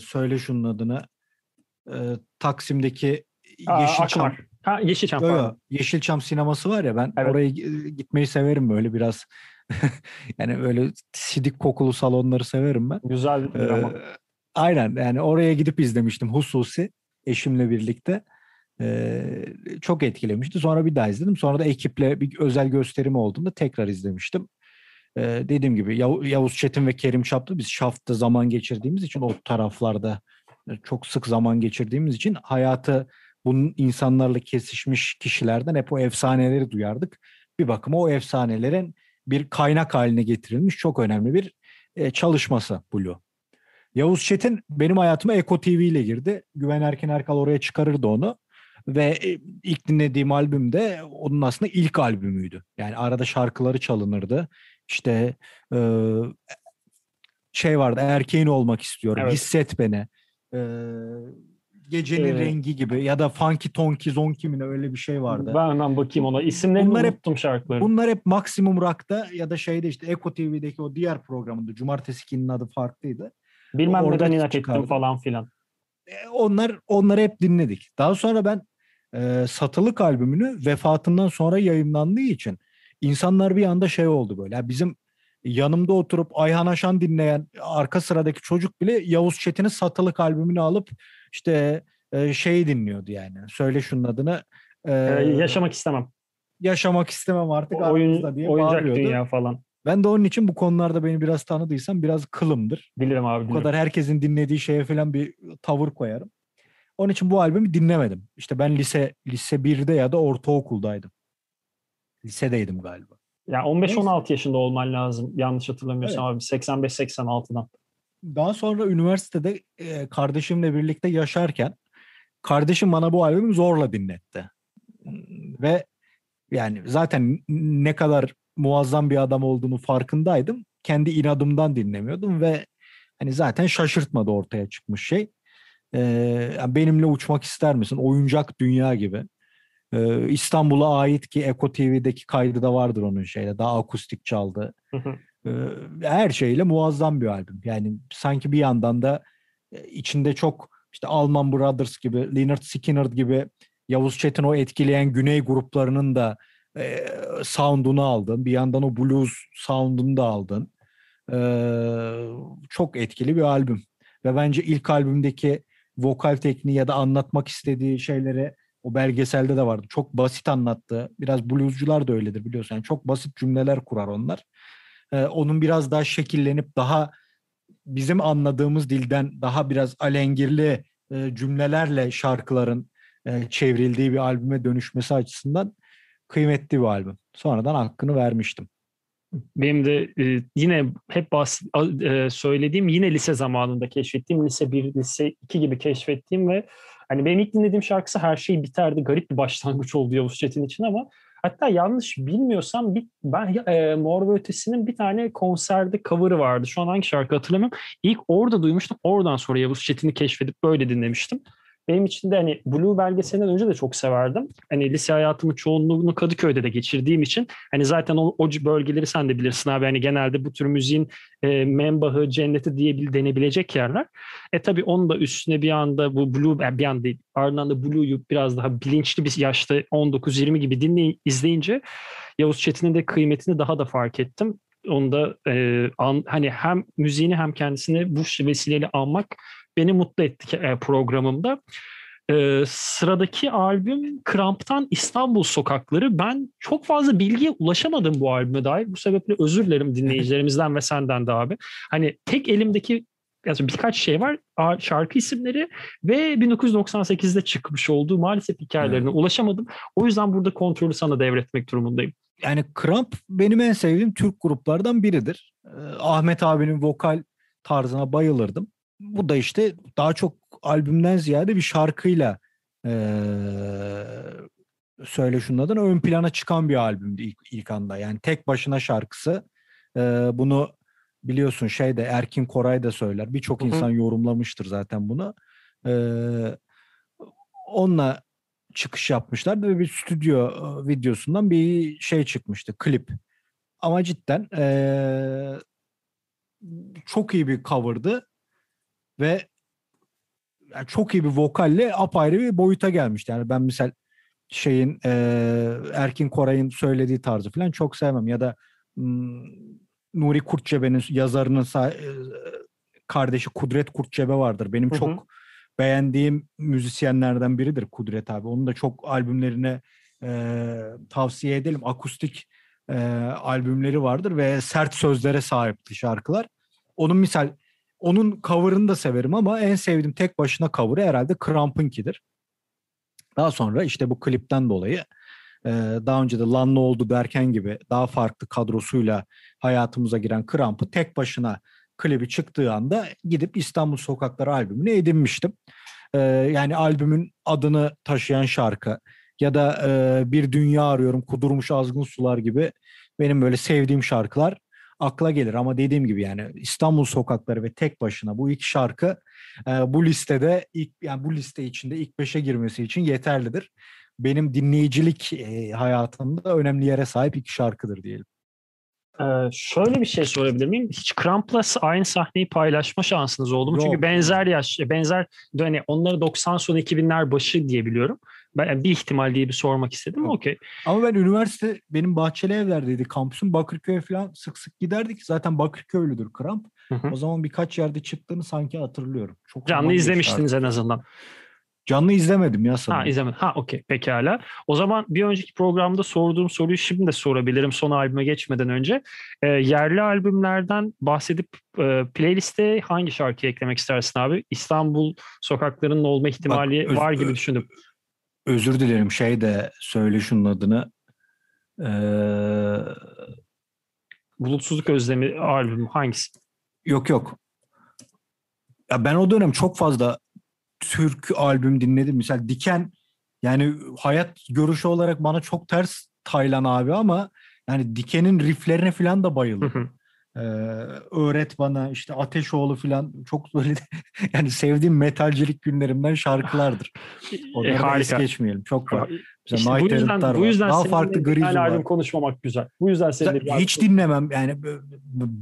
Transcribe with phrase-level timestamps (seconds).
[0.00, 1.02] söyle şunun adını
[1.88, 1.96] e,
[2.38, 3.24] Taksim'deki
[3.58, 4.32] Yeşilçam
[4.64, 7.30] Ha Yeşilçam yo, yo, Yeşilçam sineması var ya ben evet.
[7.30, 7.48] oraya
[7.88, 9.24] gitmeyi severim böyle biraz
[10.38, 13.00] yani öyle sidik kokulu salonları severim ben.
[13.04, 13.92] Güzel ee, ama.
[14.54, 16.90] Aynen yani oraya gidip izlemiştim hususi
[17.26, 18.24] eşimle birlikte.
[18.80, 19.44] Ee,
[19.80, 20.58] çok etkilemişti.
[20.58, 21.36] Sonra bir daha izledim.
[21.36, 24.48] Sonra da ekiple bir özel gösterimi olduğunda tekrar izlemiştim.
[25.16, 29.30] Ee, dediğim gibi Yav- Yavuz Çetin ve Kerim Çaplı biz Şaft'ta zaman geçirdiğimiz için o
[29.44, 30.20] taraflarda
[30.82, 33.08] çok sık zaman geçirdiğimiz için hayatı
[33.44, 37.20] bunun insanlarla kesişmiş kişilerden hep o efsaneleri duyardık.
[37.58, 38.94] Bir bakıma o efsanelerin
[39.26, 41.54] bir kaynak haline getirilmiş çok önemli bir
[41.96, 43.16] e, çalışması Blue.
[43.94, 46.42] Yavuz Çetin benim hayatıma Eko TV ile girdi.
[46.54, 48.38] Güven Erken Erkal oraya çıkarırdı onu.
[48.88, 52.62] Ve e, ilk dinlediğim albüm de onun aslında ilk albümüydü.
[52.78, 54.48] Yani arada şarkıları çalınırdı.
[54.88, 55.34] İşte
[55.74, 55.78] e,
[57.52, 59.22] şey vardı erkeğin olmak istiyorum.
[59.22, 59.32] Evet.
[59.32, 60.06] Hisset beni.
[60.54, 60.60] E,
[61.88, 65.52] Gecenin ee, rengi gibi ya da Funky Tonky Zonky mi öyle bir şey vardı.
[65.54, 66.42] Ben hemen bakayım ona.
[66.42, 67.80] İsimlerini bunlar unuttum hep, şarkıları.
[67.80, 71.74] Bunlar hep Maximum Rock'ta ya da şeyde işte Eko TV'deki o diğer programında.
[71.74, 73.32] Cumartesi 2'nin adı farklıydı.
[73.74, 75.48] Bilmem neden inat ettim falan filan.
[76.06, 77.88] E, onlar onları hep dinledik.
[77.98, 78.62] Daha sonra ben
[79.14, 82.58] e, Satılık albümünü vefatından sonra yayınlandığı için
[83.00, 84.54] insanlar bir anda şey oldu böyle.
[84.54, 84.96] Yani bizim
[85.44, 90.90] yanımda oturup Ayhan Aşan dinleyen arka sıradaki çocuk bile Yavuz Çetin'in Satılık albümünü alıp
[91.32, 93.38] işte e, şeyi dinliyordu yani.
[93.48, 94.42] Söyle şunun adını.
[94.84, 96.08] E, yaşamak istemem.
[96.60, 99.00] Yaşamak istemem artık o, oyun, diye Oyuncak bağırıyordu.
[99.00, 99.60] dünya falan.
[99.86, 102.92] Ben de onun için bu konularda beni biraz tanıdıysam biraz kılımdır.
[102.98, 103.48] Bilirim abi.
[103.48, 106.30] Bu kadar herkesin dinlediği şeye falan bir tavır koyarım.
[106.98, 108.28] Onun için bu albümü dinlemedim.
[108.36, 111.10] İşte ben lise lise 1'de ya da ortaokuldaydım.
[112.24, 113.14] Lisedeydim galiba.
[113.46, 116.52] Ya yani 15-16 yaşında olman lazım yanlış hatırlamıyorsam evet.
[116.52, 117.68] abi 85-86'dan.
[118.24, 121.74] daha sonra üniversitede e, kardeşimle birlikte yaşarken
[122.42, 124.50] kardeşim bana bu albümü zorla dinletti.
[125.60, 125.86] Ve
[126.50, 130.64] yani zaten ne kadar muazzam bir adam olduğunu farkındaydım.
[130.82, 132.66] Kendi inadımdan dinlemiyordum ve
[133.18, 135.30] hani zaten şaşırtmadı ortaya çıkmış şey.
[135.94, 137.96] Ee, benimle uçmak ister misin?
[137.96, 139.24] Oyuncak dünya gibi.
[139.92, 143.58] Ee, İstanbul'a ait ki Eko TV'deki kaydı da vardır onun şeyle.
[143.58, 144.74] Daha akustik çaldı.
[145.46, 145.50] Ee,
[146.02, 147.60] her şeyle muazzam bir albüm.
[147.64, 149.22] Yani sanki bir yandan da
[149.72, 153.46] e, içinde çok işte Alman Brothers gibi, Leonard Skinner gibi
[153.88, 156.36] Yavuz Çetin o etkileyen güney gruplarının da
[156.76, 157.06] e,
[157.42, 158.44] sound'unu aldın.
[158.44, 160.72] Bir yandan o blues sound'unu da aldın.
[161.32, 161.38] E,
[162.70, 163.82] çok etkili bir albüm.
[164.24, 165.62] Ve bence ilk albümdeki
[165.98, 169.86] vokal tekniği ya da anlatmak istediği şeyleri o belgeselde de vardı.
[169.88, 171.10] Çok basit anlattı.
[171.20, 172.74] Biraz bluescular da öyledir biliyorsun.
[172.74, 174.44] Yani çok basit cümleler kurar onlar.
[175.12, 177.10] Ee, onun biraz daha şekillenip daha
[177.86, 182.90] bizim anladığımız dilden daha biraz alengirli e, cümlelerle şarkıların
[183.26, 185.76] e, çevrildiği bir albüme dönüşmesi açısından
[186.28, 187.18] kıymetli bir albüm.
[187.34, 188.68] Sonradan hakkını vermiştim.
[189.56, 195.34] Benim de e, yine hep bahs- e, söylediğim yine lise zamanında keşfettiğim lise 1, lise
[195.42, 196.66] 2 gibi keşfettiğim ve
[197.08, 199.04] hani benim ilk dinlediğim şarkısı Her Şey Biterdi.
[199.04, 201.08] Garip bir başlangıç oldu Yavuz Çetin için ama
[201.42, 206.66] hatta yanlış bilmiyorsam bir, ben e, Mor ve Ötesi'nin bir tane konserde cover'ı vardı.
[206.66, 207.78] Şu an hangi şarkı hatırlamıyorum.
[208.02, 208.98] İlk orada duymuştum.
[209.02, 211.40] Oradan sonra Yavuz Çetin'i keşfedip böyle dinlemiştim
[211.88, 214.48] benim için de hani Blue belgeselinden önce de çok severdim.
[214.70, 219.38] Hani lise hayatımı çoğunluğunu Kadıköy'de de geçirdiğim için hani zaten o, o bölgeleri sen de
[219.38, 219.84] bilirsin abi.
[219.84, 221.08] Hani genelde bu tür müziğin
[221.42, 224.06] e, menbahı, cenneti diye denebilecek yerler.
[224.52, 227.82] E tabii onun da üstüne bir anda bu Blue, yani bir anda değil, ardından da
[227.82, 231.80] Blue'yu biraz daha bilinçli bir yaşta 19-20 gibi dinley izleyince
[232.38, 234.58] Yavuz Çetin'in de kıymetini daha da fark ettim.
[234.88, 239.36] Onu da e, an, hani hem müziğini hem kendisini bu vesileyle almak
[239.76, 241.60] beni mutlu etti e, programımda.
[242.30, 246.18] Ee, sıradaki albüm Kramp'tan İstanbul Sokakları.
[246.18, 248.92] Ben çok fazla bilgiye ulaşamadım bu albüme dair.
[248.92, 251.56] Bu sebeple özür dilerim dinleyicilerimizden ve senden de abi.
[251.90, 253.06] Hani tek elimdeki
[253.46, 254.38] yani birkaç şey var.
[254.78, 255.68] Şarkı isimleri
[256.04, 259.14] ve 1998'de çıkmış olduğu maalesef hikayelerine evet.
[259.14, 259.66] ulaşamadım.
[259.96, 262.12] O yüzden burada kontrolü sana devretmek durumundayım.
[262.42, 265.54] Yani Kramp benim en sevdiğim Türk gruplardan biridir.
[266.00, 267.22] Ahmet abinin vokal
[267.62, 268.66] tarzına bayılırdım
[269.00, 272.38] bu da işte daha çok albümden ziyade bir şarkıyla
[272.86, 274.04] ee,
[275.04, 277.96] söyle şunun adını ön plana çıkan bir albümdü ilk, ilk anda.
[277.96, 279.48] Yani tek başına şarkısı.
[279.96, 280.00] E,
[280.32, 280.76] bunu
[281.24, 283.34] biliyorsun şeyde Erkin Koray da söyler.
[283.34, 285.34] Birçok insan yorumlamıştır zaten bunu.
[285.86, 285.92] E,
[287.68, 288.22] onunla
[288.74, 290.50] çıkış yapmışlar ve bir stüdyo
[290.88, 292.74] videosundan bir şey çıkmıştı.
[292.78, 293.10] Klip.
[293.80, 295.58] Ama cidden e,
[297.06, 298.28] çok iyi bir cover'dı
[299.20, 299.48] ve
[300.74, 303.32] yani çok iyi bir vokalle apayrı bir boyuta gelmişti.
[303.32, 303.90] Yani ben misal
[304.48, 305.10] şeyin e,
[305.94, 308.56] Erkin Koray'ın söylediği tarzı falan çok sevmem ya da
[308.96, 309.42] m,
[310.14, 311.92] Nuri Kurtçebe'nin yazarının e,
[313.06, 314.72] kardeşi Kudret Kurtçebe vardır.
[314.72, 314.98] Benim hı hı.
[314.98, 315.26] çok
[315.78, 318.48] beğendiğim müzisyenlerden biridir Kudret abi.
[318.48, 319.80] Onun da çok albümlerine
[320.22, 321.86] e, tavsiye edelim.
[321.86, 322.48] Akustik
[322.88, 322.98] e,
[323.40, 326.46] albümleri vardır ve sert sözlere sahipti şarkılar.
[326.96, 327.48] Onun misal
[328.04, 332.20] onun cover'ını da severim ama en sevdiğim tek başına cover'ı herhalde Kramp'ınkidir.
[333.36, 335.04] Daha sonra işte bu klipten dolayı
[336.06, 339.24] daha önce de Lan Ne Oldu derken gibi daha farklı kadrosuyla
[339.58, 341.60] hayatımıza giren Kramp'ı tek başına
[341.96, 345.52] klibi çıktığı anda gidip İstanbul Sokakları albümünü edinmiştim.
[346.50, 348.98] Yani albümün adını taşıyan şarkı
[349.40, 349.82] ya da
[350.32, 352.72] Bir Dünya Arıyorum, Kudurmuş Azgın Sular gibi
[353.20, 354.58] benim böyle sevdiğim şarkılar
[355.00, 359.16] akla gelir ama dediğim gibi yani İstanbul sokakları ve tek başına bu iki şarkı
[359.68, 363.70] e, bu listede ilk yani bu liste içinde ilk beşe girmesi için yeterlidir.
[364.18, 368.26] Benim dinleyicilik e, hayatımda önemli yere sahip iki şarkıdır diyelim.
[369.20, 370.88] Ee, şöyle bir şey sorabilir miyim?
[370.90, 373.76] Hiç Kramp'la aynı sahneyi paylaşma şansınız oldu mu?
[373.76, 373.86] Yok.
[373.86, 375.26] Çünkü benzer yaş, benzer
[375.58, 378.18] hani onları 90 son 2000'ler başı diye biliyorum.
[378.56, 380.28] Ben bir ihtimal diye bir sormak istedim.
[380.28, 380.58] Okey.
[380.86, 383.52] Ama ben üniversite benim bahçeli evlerdeydi kampüsün.
[383.52, 385.24] Bakırköy falan sık sık giderdik.
[385.24, 386.66] Zaten Bakırköylüdür Kramp.
[386.88, 387.08] Hı hı.
[387.12, 389.36] O zaman birkaç yerde çıktığını sanki hatırlıyorum.
[389.46, 391.02] Çok Canlı izlemiştiniz en azından.
[391.86, 393.02] Canlı izlemedim ya sanırım.
[393.02, 393.38] Ha izlemedim.
[393.38, 394.40] Ha okey pekala.
[394.66, 399.02] O zaman bir önceki programda sorduğum soruyu şimdi de sorabilirim son albüme geçmeden önce.
[399.42, 404.44] E, yerli albümlerden bahsedip e, playliste hangi şarkıyı eklemek istersin abi?
[404.50, 407.68] İstanbul sokaklarının olma ihtimali Bak, öz, var gibi düşündüm.
[408.46, 410.92] Özür dilerim şey de söyle şunun adını.
[411.80, 412.78] Ee...
[414.38, 416.30] Bulutsuzluk Özlemi albümü hangisi?
[416.84, 417.38] Yok yok.
[418.90, 420.18] Ya ben o dönem çok fazla
[420.80, 422.16] Türk albüm dinledim.
[422.16, 422.92] Mesela Diken
[423.42, 427.30] yani hayat görüşü olarak bana çok ters Taylan abi ama
[427.68, 429.70] yani Diken'in rifflerine falan da bayıldım.
[431.10, 433.74] Öğret bana işte Ateşoğlu falan çok böyle
[434.32, 436.92] yani sevdiğim metalcilik günlerimden şarkılardır.
[437.54, 438.18] Onları e, harika.
[438.18, 438.62] geçmeyelim.
[438.62, 439.10] Çok var.
[439.50, 440.36] Mesela işte bu yüzden, var.
[440.38, 442.68] bu yüzden Daha farklı Grizzly albüm konuşmamak güzel.
[442.80, 444.56] Bu yüzden seninle Hiç dinlemem yani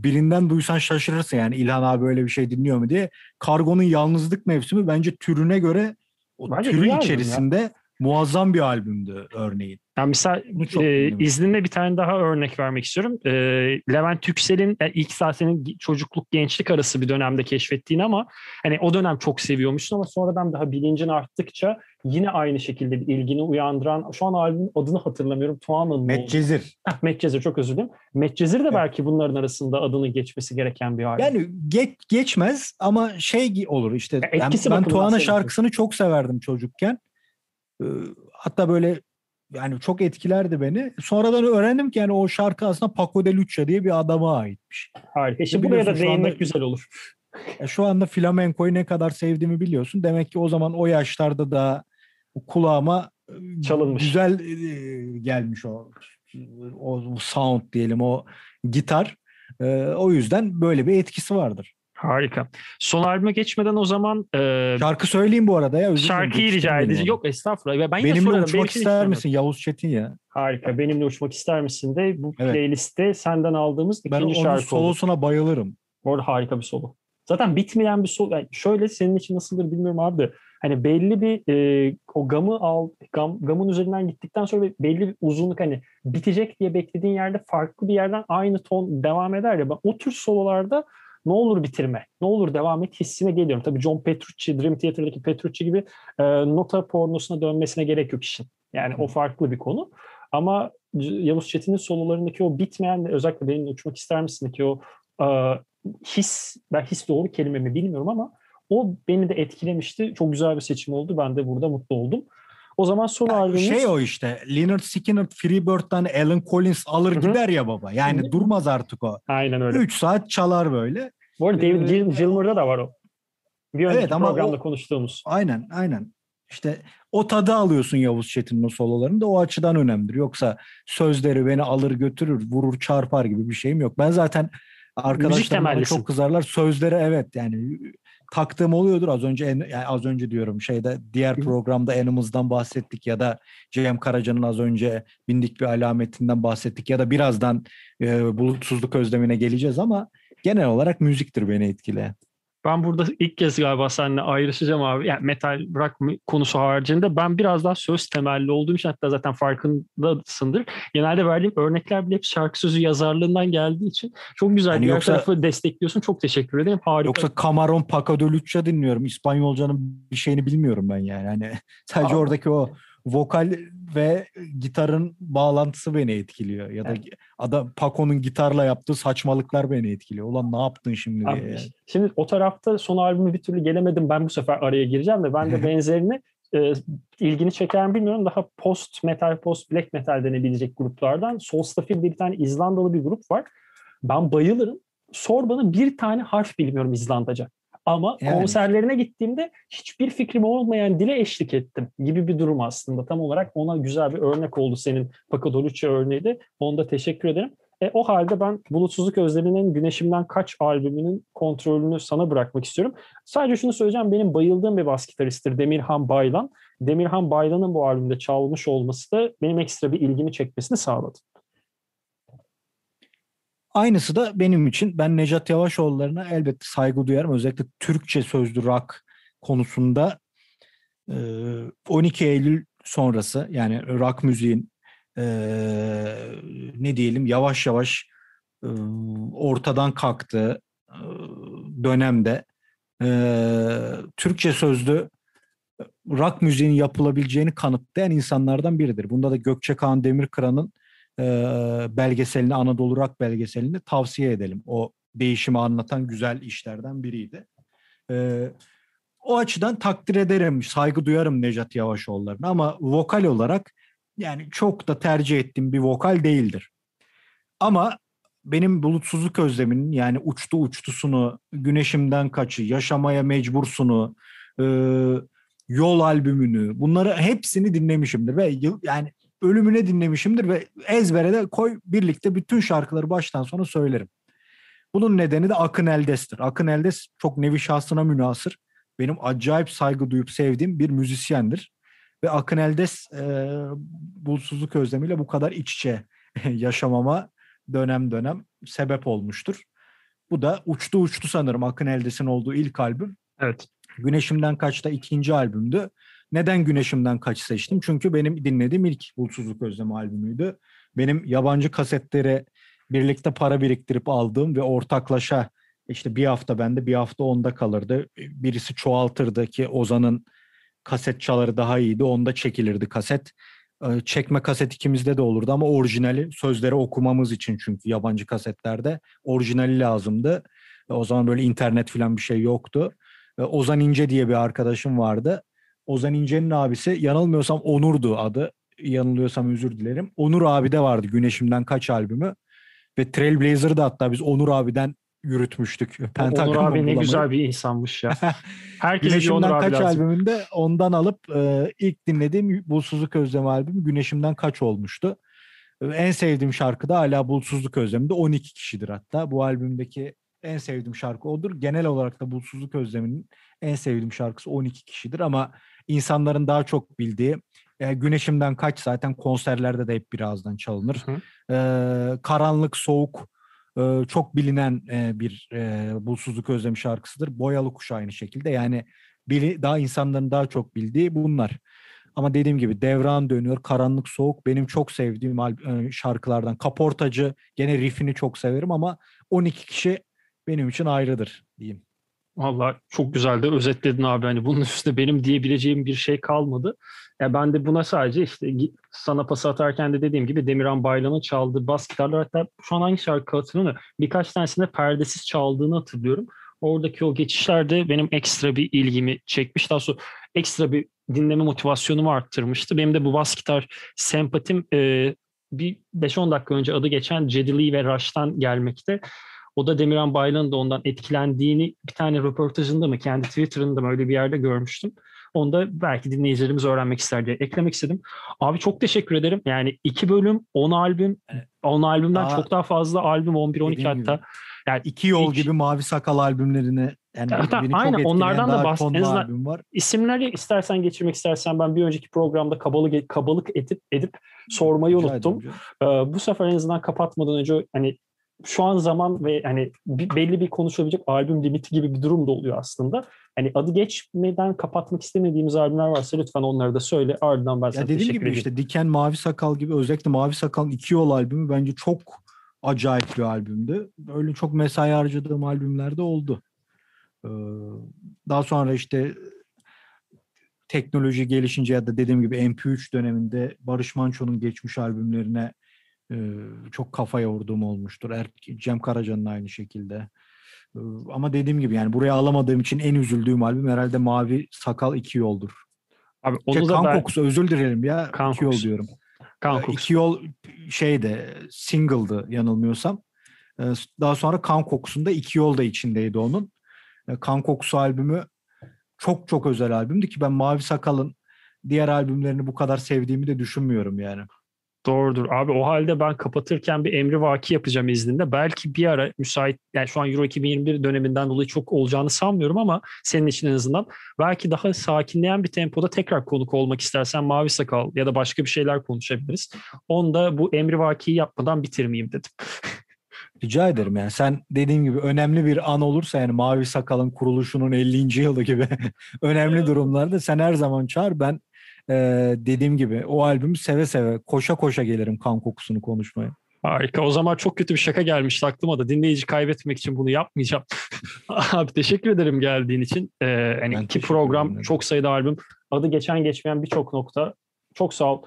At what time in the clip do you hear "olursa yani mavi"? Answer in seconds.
525.80-526.66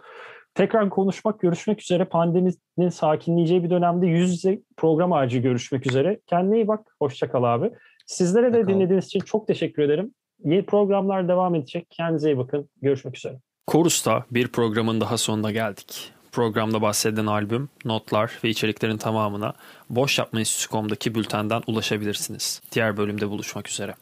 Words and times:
Tekrar 0.55 0.89
konuşmak, 0.89 1.39
görüşmek 1.39 1.81
üzere. 1.81 2.05
Pandeminin 2.05 2.89
sakinleyeceği 2.89 3.63
bir 3.63 3.69
dönemde 3.69 4.07
yüz 4.07 4.31
yüze 4.31 4.59
program 4.77 5.11
harcı 5.11 5.39
görüşmek 5.39 5.87
üzere. 5.87 6.19
Kendine 6.27 6.55
iyi 6.55 6.67
bak. 6.67 6.95
Hoşçakal 6.99 7.43
abi. 7.43 7.71
Sizlere 8.05 8.53
de 8.53 8.67
dinlediğiniz 8.67 9.05
için 9.05 9.19
çok 9.19 9.47
teşekkür 9.47 9.83
ederim. 9.83 10.13
Yeni 10.43 10.65
programlar 10.65 11.27
devam 11.27 11.55
edecek. 11.55 11.87
Kendinize 11.89 12.31
iyi 12.31 12.37
bakın. 12.37 12.69
Görüşmek 12.81 13.17
üzere. 13.17 13.39
Korus'ta 13.67 14.25
bir 14.31 14.47
programın 14.47 15.01
daha 15.01 15.17
sonuna 15.17 15.51
geldik. 15.51 16.11
Programda 16.31 16.81
bahsedilen 16.81 17.25
albüm, 17.25 17.69
notlar 17.85 18.39
ve 18.43 18.49
içeriklerin 18.49 18.97
tamamına 18.97 19.53
Boş 19.89 20.19
Yapma 20.19 20.39
Enstitüsü.com'daki 20.39 21.15
bültenden 21.15 21.61
ulaşabilirsiniz. 21.67 22.61
Diğer 22.71 22.97
bölümde 22.97 23.29
buluşmak 23.29 23.69
üzere. 23.69 23.95